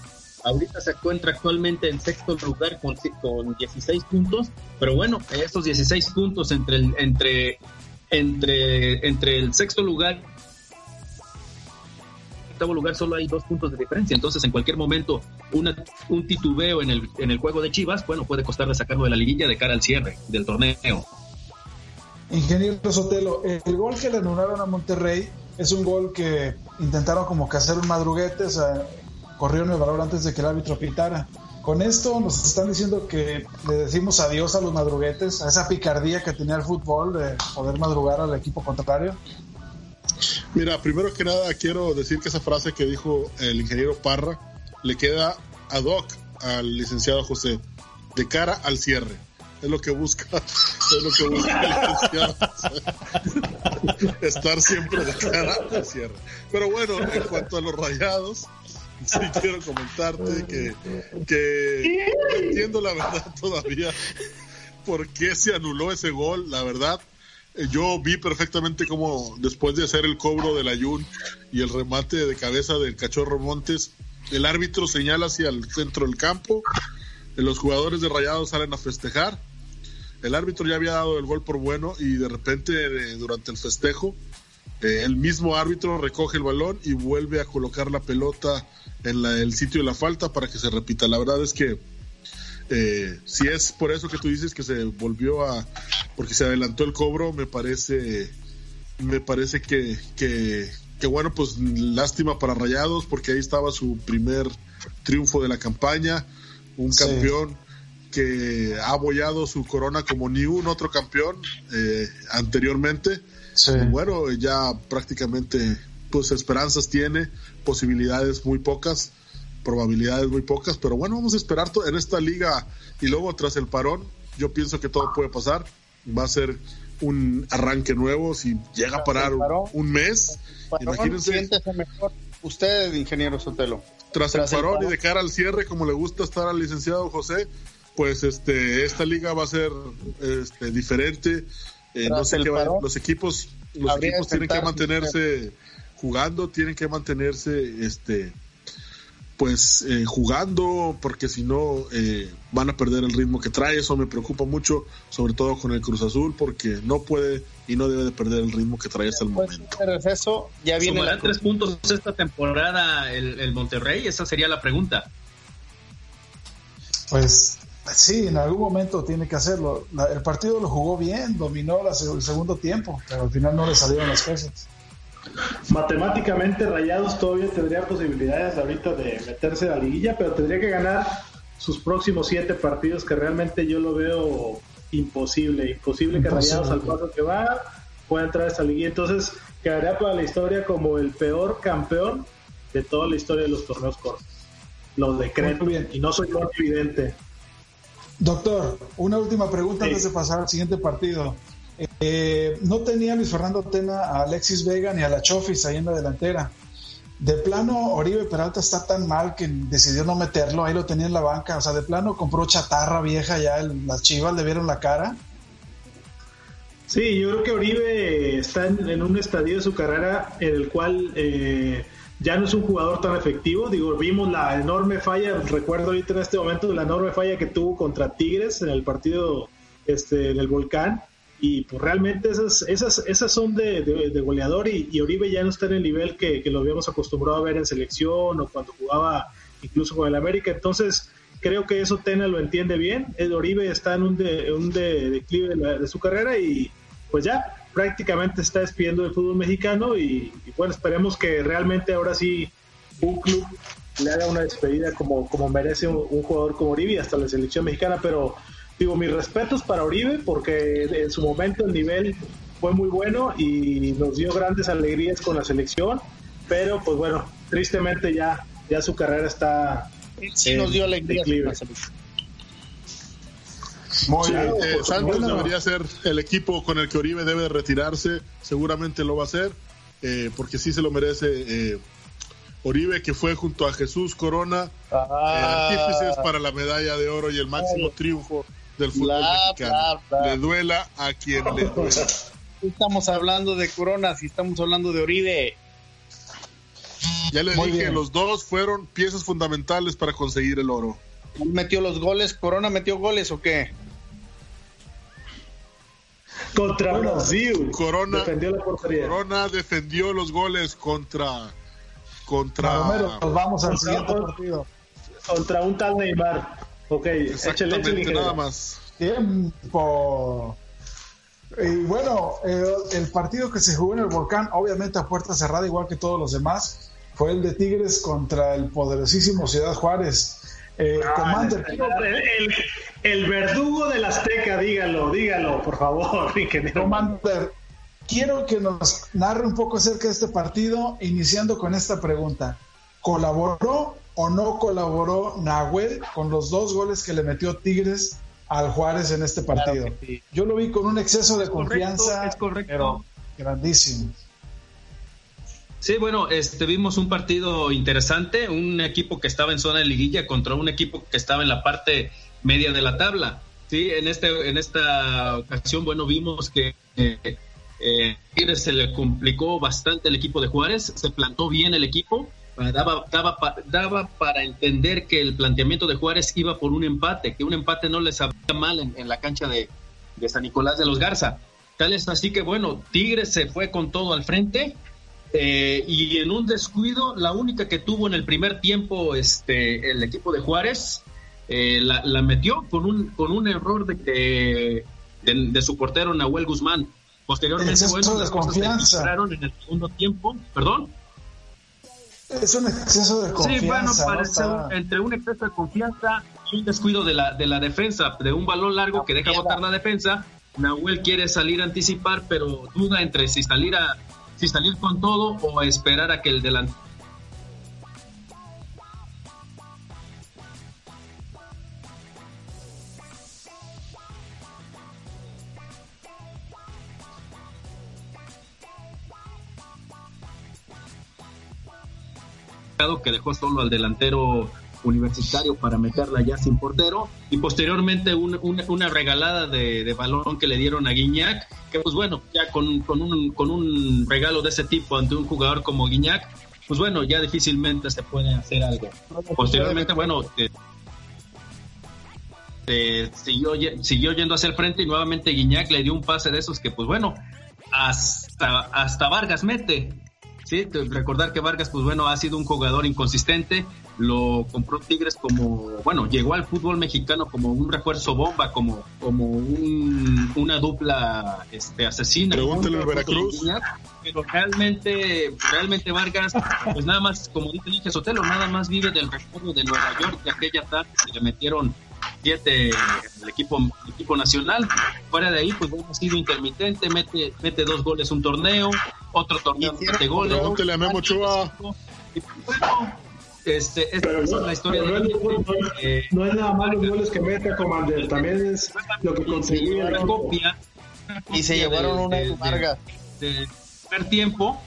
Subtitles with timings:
[0.44, 6.10] Ahorita se encuentra actualmente en sexto lugar con, con 16 puntos, pero bueno, estos 16
[6.10, 7.58] puntos entre el, entre,
[8.10, 10.20] entre, entre el sexto lugar
[12.58, 14.14] octavo lugar solo hay dos puntos de diferencia.
[14.14, 15.20] Entonces, en cualquier momento,
[15.52, 19.16] un titubeo en el, en el juego de Chivas, bueno, puede costarle sacarlo de la
[19.16, 21.06] liguilla de cara al cierre del torneo.
[22.30, 27.48] Ingeniero Sotelo, el gol que le anularon a Monterrey es un gol que intentaron como
[27.48, 28.86] que hacer un madruguete, o sea,
[29.38, 31.28] corrieron el valor antes de que el árbitro pitara.
[31.62, 36.22] Con esto nos están diciendo que le decimos adiós a los madruguetes, a esa picardía
[36.22, 39.14] que tenía el fútbol de poder madrugar al equipo contrario.
[40.54, 44.38] Mira, primero que nada quiero decir que esa frase que dijo el ingeniero Parra
[44.82, 45.36] le queda
[45.70, 46.06] ad hoc
[46.40, 47.60] al licenciado José,
[48.16, 49.16] de cara al cierre.
[49.62, 52.36] Es lo que busca, es lo que busca el licenciado
[54.20, 56.14] Estar siempre de cara al cierre.
[56.50, 58.46] Pero bueno, en cuanto a los rayados,
[59.04, 60.74] sí quiero comentarte que,
[61.26, 63.90] que no entiendo la verdad todavía
[64.86, 67.00] por qué se anuló ese gol, la verdad
[67.70, 71.04] yo vi perfectamente cómo después de hacer el cobro del ayun
[71.52, 73.92] y el remate de cabeza del cachorro Montes,
[74.30, 76.62] el árbitro señala hacia el centro del campo,
[77.36, 79.40] los jugadores de Rayados salen a festejar,
[80.22, 83.56] el árbitro ya había dado el gol por bueno y de repente eh, durante el
[83.56, 84.14] festejo
[84.80, 88.66] eh, el mismo árbitro recoge el balón y vuelve a colocar la pelota
[89.04, 91.08] en el sitio de la falta para que se repita.
[91.08, 91.78] La verdad es que
[92.70, 95.66] eh, si es por eso que tú dices que se volvió a,
[96.16, 98.30] porque se adelantó el cobro, me parece,
[98.98, 104.48] me parece que, que, bueno, pues lástima para Rayados, porque ahí estaba su primer
[105.02, 106.26] triunfo de la campaña,
[106.76, 107.56] un campeón
[108.12, 111.36] que ha abollado su corona como ni un otro campeón
[111.72, 113.20] eh, anteriormente.
[113.90, 115.76] bueno, ya prácticamente
[116.10, 117.28] pues esperanzas tiene,
[117.64, 119.12] posibilidades muy pocas
[119.64, 122.66] probabilidades muy pocas, pero bueno, vamos a esperar en esta liga
[123.00, 124.04] y luego tras el parón,
[124.36, 125.64] yo pienso que todo puede pasar,
[126.16, 126.58] va a ser
[127.00, 129.32] un arranque nuevo, si llega a parar
[129.72, 130.38] un, mes,
[130.80, 131.48] imagínense.
[131.74, 132.12] Mejor.
[132.42, 133.82] Usted, ingeniero Sotelo.
[134.12, 137.46] Tras, el, parón y de cara al cierre, como le gusta estar al licenciado José,
[137.94, 139.70] pues este esta liga va a ser
[140.20, 141.44] este, diferente.
[141.94, 145.52] Eh, no sé qué los equipos, los equipos tienen que mantenerse
[145.96, 148.32] jugando, tienen que mantenerse este
[149.38, 153.78] pues eh, jugando, porque si no eh, van a perder el ritmo que trae.
[153.78, 157.88] Eso me preocupa mucho, sobre todo con el Cruz Azul, porque no puede y no
[157.88, 160.08] debe de perder el ritmo que trae hasta el pues, momento.
[160.10, 160.98] eso ya viene.
[160.98, 164.08] ¿Sumará tres puntos esta temporada el, Monterrey?
[164.08, 165.04] Esa sería la pregunta.
[167.08, 167.58] Pues
[167.94, 169.86] sí, en algún momento tiene que hacerlo.
[170.12, 174.08] el partido lo jugó bien, dominó el segundo tiempo, pero al final no le salieron
[174.08, 174.68] las cosas.
[175.70, 181.06] Matemáticamente Rayados todavía tendría posibilidades ahorita de meterse a la liguilla, pero tendría que ganar
[181.58, 184.60] sus próximos siete partidos que realmente yo lo veo
[184.92, 187.60] imposible, imposible que Rayados al paso que va
[188.08, 188.88] pueda entrar a esta liguilla.
[188.88, 192.24] Entonces quedaría para la historia como el peor campeón
[192.72, 194.26] de toda la historia de los torneos cortos.
[194.96, 195.88] lo decreto bien.
[195.92, 197.14] y no soy muy evidente.
[198.18, 199.90] Doctor, una última pregunta Sí.
[199.90, 201.36] antes de pasar al siguiente partido.
[202.00, 205.84] Eh, no tenía Luis Fernando Tena a Alexis Vega ni a la Chofis ahí en
[205.84, 206.50] la delantera.
[207.18, 211.12] De plano, Oribe Peralta está tan mal que decidió no meterlo, ahí lo tenía en
[211.12, 211.56] la banca.
[211.56, 215.16] O sea, de plano compró chatarra vieja ya, el- las chivas le vieron la cara.
[216.86, 221.12] Sí, yo creo que Oribe está en, un estadio de su carrera en el cual
[221.16, 221.84] eh,
[222.18, 223.68] ya no es un jugador tan efectivo.
[223.68, 227.76] Digo, vimos la enorme falla, recuerdo ahorita en este momento la enorme falla que tuvo
[227.76, 229.48] contra Tigres en el partido
[229.86, 231.02] este, en el Volcán.
[231.40, 235.50] Y pues realmente esas, esas, esas son de, de- goleador y, y Oribe ya no
[235.50, 238.74] está en el nivel que, que lo habíamos acostumbrado a ver en selección o cuando
[238.78, 239.28] jugaba
[239.62, 240.50] incluso con el América.
[240.50, 243.06] Entonces, creo que eso Tena lo entiende bien.
[243.16, 246.70] El Oribe está en un, de, un de- declive de, de su carrera y
[247.10, 252.50] pues ya prácticamente está despidiendo del fútbol mexicano y, bueno, esperemos que realmente ahora sí
[253.00, 253.44] un club
[254.02, 257.64] le haga una despedida como, como merece un, un jugador como Oribe hasta la selección
[257.64, 258.34] mexicana, pero
[258.78, 262.14] digo, mis respetos para Oribe porque en su momento el nivel
[262.60, 266.00] fue muy bueno y nos dio grandes alegrías con la selección,
[266.48, 269.90] pero pues bueno, tristemente ya, ya su carrera está
[270.34, 271.20] Sí nos dio alegría.
[271.20, 271.42] declive.
[271.44, 271.92] con la selección.
[274.08, 274.42] Muy bien.
[274.42, 278.20] Claro, Eh, por Santos debería ser el equipo con el que Oribe debe de retirarse.
[278.42, 279.52] Seguramente lo va a hacer,
[280.02, 281.26] eh, porque sí se lo merece
[281.72, 281.78] eh,
[282.64, 287.30] Oribe, que fue junto a Jesús Corona, eh, Ah, artífices para la medalla de oro
[287.30, 288.44] y el máximo triunfo
[288.78, 290.00] del fútbol Bla, mexicano.
[290.08, 290.26] bla, bla.
[290.30, 292.06] Le duela a quien le duela.
[292.62, 295.56] Estamos hablando de Corona, si estamos hablando de Oribe.
[297.32, 297.94] Ya le Muy dije, bien.
[297.94, 300.96] los dos fueron piezas fundamentales para conseguir el oro.
[301.40, 302.34] ¿Él metió los goles?
[302.34, 303.70] ¿Corona metió goles o qué?
[306.54, 307.70] Contra Bueno, Brasil.
[307.72, 309.02] Corona- defendió la portería.
[309.08, 311.50] Corona defendió los goles contra
[312.24, 314.66] contra Romero, vamos al siguiente partido.
[315.26, 316.67] Contra un tal Neymar.
[316.88, 318.78] Ok, échale, exactamente échale, nada más.
[318.98, 320.56] Tiempo.
[321.62, 325.66] Y bueno, eh, el partido que se jugó en el volcán, obviamente a puerta cerrada,
[325.66, 330.36] igual que todos los demás, fue el de Tigres contra el poderosísimo Ciudad Juárez.
[330.78, 331.80] Eh, Commander, El,
[332.14, 332.54] el-
[333.02, 336.82] el verdugo del Azteca, dígalo, dígalo, por favor, ingeniero.
[336.82, 337.52] Commander,
[338.06, 342.56] quiero que nos narre un poco acerca de este partido, iniciando con esta pregunta.
[343.00, 349.12] ¿Colaboró o no colaboró Nahuel con los dos goles que le metió Tigres al Juárez
[349.12, 349.84] en este partido?
[349.84, 350.22] Claro que sí.
[350.32, 352.68] Yo lo vi con un exceso de correcto, confianza, es correcto.
[352.68, 353.04] pero
[353.38, 354.12] grandísimo.
[355.78, 360.26] Sí, bueno, este vimos un partido interesante, un equipo que estaba en zona de liguilla
[360.26, 362.10] contra un equipo que estaba en la parte
[362.42, 363.40] media de la tabla.
[363.68, 367.38] Sí, en este en esta ocasión, bueno, vimos que eh,
[367.78, 372.28] eh, Tigres se le complicó bastante el equipo de Juárez, se plantó bien el equipo,
[372.72, 377.44] daba daba daba para entender que el planteamiento de Juárez iba por un empate, que
[377.44, 379.68] un empate no les sabía mal en, en la cancha de,
[380.16, 381.38] de San Nicolás de los Garza.
[381.76, 384.74] Tal es así que bueno, Tigres se fue con todo al frente
[385.32, 390.02] eh, y en un descuido, la única que tuvo en el primer tiempo este, el
[390.02, 391.02] equipo de Juárez,
[391.48, 394.84] eh, la, la metió con un, con un error de,
[395.22, 396.88] de, de su portero Nahuel Guzmán.
[397.26, 400.34] Posteriormente, bueno, las cosas se en el segundo tiempo.
[400.54, 400.88] ¿Perdón?
[402.30, 403.60] Es un exceso de confianza.
[403.60, 404.04] Sí, bueno, ¿no?
[404.04, 408.16] parece un- entre un exceso de confianza y un descuido de la, de la defensa,
[408.20, 410.24] de un balón largo que deja botar la defensa.
[410.56, 413.96] Nahuel quiere salir a anticipar, pero duda entre si salir a
[414.36, 416.76] si salir con todo o esperar a que el delantero
[433.02, 434.50] que dejó solo al delantero
[434.84, 437.08] universitario para meterla ya sin portero.
[437.30, 441.94] Y posteriormente un- un- una regalada de, balón que le dieron a Guiñac que pues
[441.94, 445.86] bueno ya con, con un, con un regalo de ese tipo ante un jugador como
[445.88, 446.26] Guiñac
[446.68, 448.88] pues bueno ya difícilmente se puede hacer algo.
[449.34, 450.48] Posteriormente bueno eh,
[452.68, 456.38] eh, siguió, siguió yendo hacia el frente y nuevamente Guiñac le dio un pase de
[456.38, 457.14] esos que pues bueno
[457.72, 459.92] hasta, hasta Vargas mete
[460.48, 463.66] Sí, recordar que Vargas, pues bueno, ha sido un jugador inconsistente.
[463.98, 469.26] Lo compró Tigres como, bueno, llegó al fútbol mexicano como un refuerzo bomba, como, como
[469.26, 472.34] un- una dupla este, asesina.
[472.36, 473.42] Pregúntale al Junto Veracruz.
[474.02, 476.32] Pero realmente, realmente Vargas,
[476.72, 480.30] pues nada más, como dice Sotelo, nada más vive del recuerdo de Nueva York de
[480.30, 481.74] aquella tarde que le metieron
[482.22, 482.70] siete
[483.22, 484.66] el equipo, el equipo nacional.
[485.10, 488.70] Fuera de ahí, pues bueno, ha sido intermitente, mete, mete dos goles un torneo,
[489.12, 490.36] otro torneo mete goles.
[490.38, 491.52] Pregúntele a Memo Ochoa.
[492.14, 492.92] Y, bueno,
[493.44, 496.34] este, esta Pero es no, la historia pero no, de es, no- eh, no es
[496.34, 500.56] nada más los goles que meta Commander, también es lo que conseguía la copia
[501.32, 502.78] Y se de- llevaron una de- Vargas.
[503.20, 503.48] del
[503.88, 504.60] primer tiempo,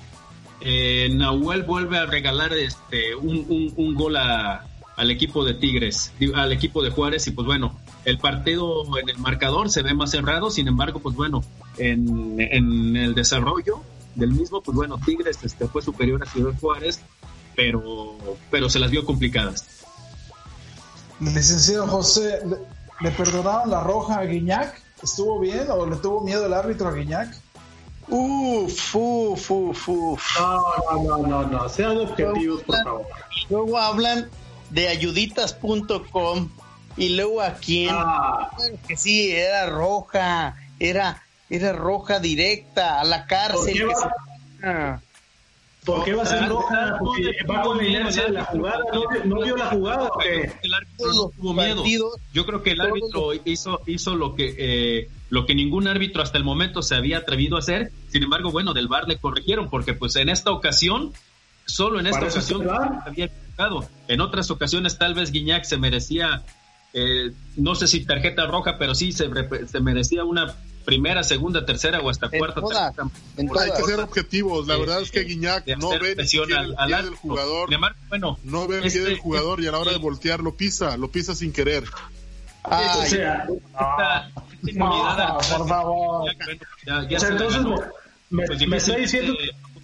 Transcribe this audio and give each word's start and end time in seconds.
eh, 0.62 1.10
Nahuel 1.14 1.64
vuelve 1.64 1.98
a 2.00 2.06
regalar 2.06 2.54
este 2.54 3.14
un, 3.16 3.46
un, 3.50 3.74
un 3.76 3.94
gol 3.96 4.16
a- 4.18 4.66
al 5.02 5.10
equipo 5.10 5.44
de 5.44 5.56
Tigres, 5.56 6.14
al 6.36 6.52
equipo 6.52 6.84
de 6.84 6.92
Juárez, 6.92 7.26
y 7.26 7.32
pues 7.32 7.48
bueno, 7.48 7.76
el 8.06 8.20
partido 8.20 8.84
en 9.00 9.10
el 9.10 9.18
marcador 9.18 9.72
se 9.72 9.82
ve 9.82 9.96
más 9.96 10.12
cerrado, 10.12 10.52
sin 10.52 10.68
embargo, 10.68 11.00
pues 11.00 11.16
bueno, 11.16 11.44
en, 11.80 12.40
en 12.40 12.96
el 12.96 13.16
desarrollo 13.16 13.82
del 14.14 14.30
mismo, 14.30 14.62
pues 14.62 14.76
bueno, 14.76 15.00
Tigres 15.04 15.40
este, 15.42 15.68
fue 15.68 15.82
superior 15.82 16.22
a 16.22 16.28
Ciudad 16.28 16.54
Juárez, 16.62 17.02
pero, 17.56 18.16
pero 18.52 18.70
se 18.70 18.78
las 18.78 18.92
vio 18.92 19.04
complicadas. 19.04 19.66
Licenciado 21.20 21.88
José, 21.88 22.40
¿le, 22.46 22.58
le 23.02 23.12
perdonaron 23.16 23.72
la 23.72 23.82
roja 23.82 24.20
a 24.20 24.26
Guiñac? 24.26 24.84
¿Estuvo 25.02 25.40
bien 25.40 25.66
o 25.72 25.84
le 25.88 25.96
tuvo 25.96 26.22
miedo 26.22 26.46
el 26.46 26.54
árbitro 26.54 26.90
a 26.90 26.94
Guiñac? 26.94 27.36
Uf, 28.08 28.96
uf, 28.96 29.50
uf, 29.50 29.90
uf. 29.90 30.40
No, 30.40 30.62
no, 30.94 31.04
no, 31.04 31.28
no, 31.28 31.48
no, 31.48 31.70
sean 31.70 31.98
objetivos, 31.98 32.62
por 32.62 32.84
favor. 32.84 33.08
Luego 33.50 33.80
hablan 33.80 34.30
de 34.72 34.88
ayuditas.com 34.88 36.50
y 36.98 37.10
luego 37.16 37.42
a 37.42 37.54
quién. 37.56 37.90
Ah, 37.94 38.50
que 38.88 38.98
sí, 38.98 39.32
era 39.32 39.68
roja, 39.68 40.56
era, 40.80 41.22
era 41.50 41.72
roja 41.74 42.20
directa, 42.20 43.00
a 43.00 43.04
la 43.04 43.26
cárcel. 43.28 43.58
¿Por 43.66 43.74
qué 43.74 43.86
va- 43.86 43.96
se- 43.96 44.68
Ah. 44.68 45.00
¿Por 45.84 46.04
qué 46.06 46.14
va 46.14 46.22
a 46.22 46.26
ser 46.28 46.48
roja? 46.48 46.96
Porque 47.00 47.32
va 47.50 47.64
con 47.64 47.78
la 47.78 47.84
inercia 47.88 48.24
de 48.26 48.30
la 48.34 48.46
jugada, 48.46 48.78
¿no, 48.94 49.10
vio- 49.10 49.24
no 49.26 49.42
vio 49.42 49.58
la 49.58 49.66
jugada? 49.66 50.10
El 50.62 50.74
árbitro 50.76 51.08
no 51.14 51.30
tuvo 51.36 51.54
miedo. 51.56 52.12
Yo 52.34 52.46
creo 52.46 52.62
que 52.62 52.72
el 52.72 52.82
árbitro 52.82 53.32
hizo, 53.46 53.82
hizo 53.88 54.16
lo 54.16 54.36
que 54.36 54.54
eh, 54.60 55.10
lo 55.32 55.48
que 55.48 55.56
ningún 55.56 55.88
árbitro 55.88 56.22
hasta 56.22 56.38
el 56.38 56.44
momento 56.44 56.84
se 56.84 56.94
había 56.94 57.18
atrevido 57.20 57.56
a 57.56 57.60
hacer. 57.60 57.92
Sin 58.10 58.22
embargo, 58.22 58.52
bueno, 58.52 58.74
del 58.74 58.88
VAR 58.88 59.08
le 59.08 59.18
corrigieron 59.18 59.72
porque 59.72 59.96
pues 59.96 60.16
en 60.18 60.30
esta 60.30 60.52
ocasión, 60.52 61.14
solo 61.66 62.00
en 62.00 62.06
esta 62.06 62.28
ocasión 62.28 62.68
había 63.04 63.32
equivocado. 63.54 63.90
En 64.08 64.22
otras 64.22 64.52
ocasiones 64.52 64.98
tal 64.98 65.14
vez 65.14 65.32
Guiñac 65.32 65.64
se 65.64 65.78
merecía, 65.78 66.44
eh, 66.94 67.32
no 67.58 67.76
sé 67.76 67.88
si 67.88 68.06
tarjeta 68.06 68.46
roja, 68.46 68.78
pero 68.78 68.96
sí 68.96 69.12
se, 69.12 69.30
se 69.68 69.80
merecía 69.80 70.24
una 70.24 70.54
primera, 70.86 71.24
segunda, 71.24 71.64
tercera 71.66 72.00
o 72.00 72.10
hasta 72.10 72.28
En 72.32 72.40
cuarta 72.40 72.62
en 73.38 73.50
Hay 73.60 73.72
que 73.78 73.84
ser 73.84 74.00
objetivos. 74.00 74.68
La 74.68 74.74
de- 74.76 74.80
verdad 74.80 75.02
es 75.02 75.12
que 75.12 75.24
Guiñac 75.24 75.68
no 75.78 75.90
ve 75.92 76.14
el 76.18 77.16
jugador. 77.16 77.70
Bueno, 78.10 78.40
No 78.44 78.68
ve 78.68 78.80
el 78.80 78.86
este- 78.86 79.02
del 79.02 79.18
jugador 79.20 79.62
y 79.62 79.68
a 79.68 79.72
la 79.72 79.80
hora 79.80 79.92
de 79.92 79.98
voltear 80.00 80.40
lo 80.40 80.56
pisa, 80.56 80.98
lo 80.98 81.12
pisa 81.12 81.36
sin 81.36 81.54
querer. 81.54 81.84
Ay, 82.64 82.86
O 82.96 83.06
sea, 83.06 83.44
esta, 83.48 84.28
esta 84.28 84.70
inmunidad 84.72 85.18
No, 85.30 85.58
por 85.58 85.68
favor. 85.68 86.32
ya, 86.32 86.46
ya- 87.04 87.10
ya 87.10 87.18
o 87.18 87.20
sea, 87.20 87.30
se 87.30 87.34
le 87.36 87.46
entonces 87.46 87.88
me, 88.30 88.46
Pues 88.46 88.68
me 88.68 88.78
está 88.78 88.96
diciendo 88.98 89.34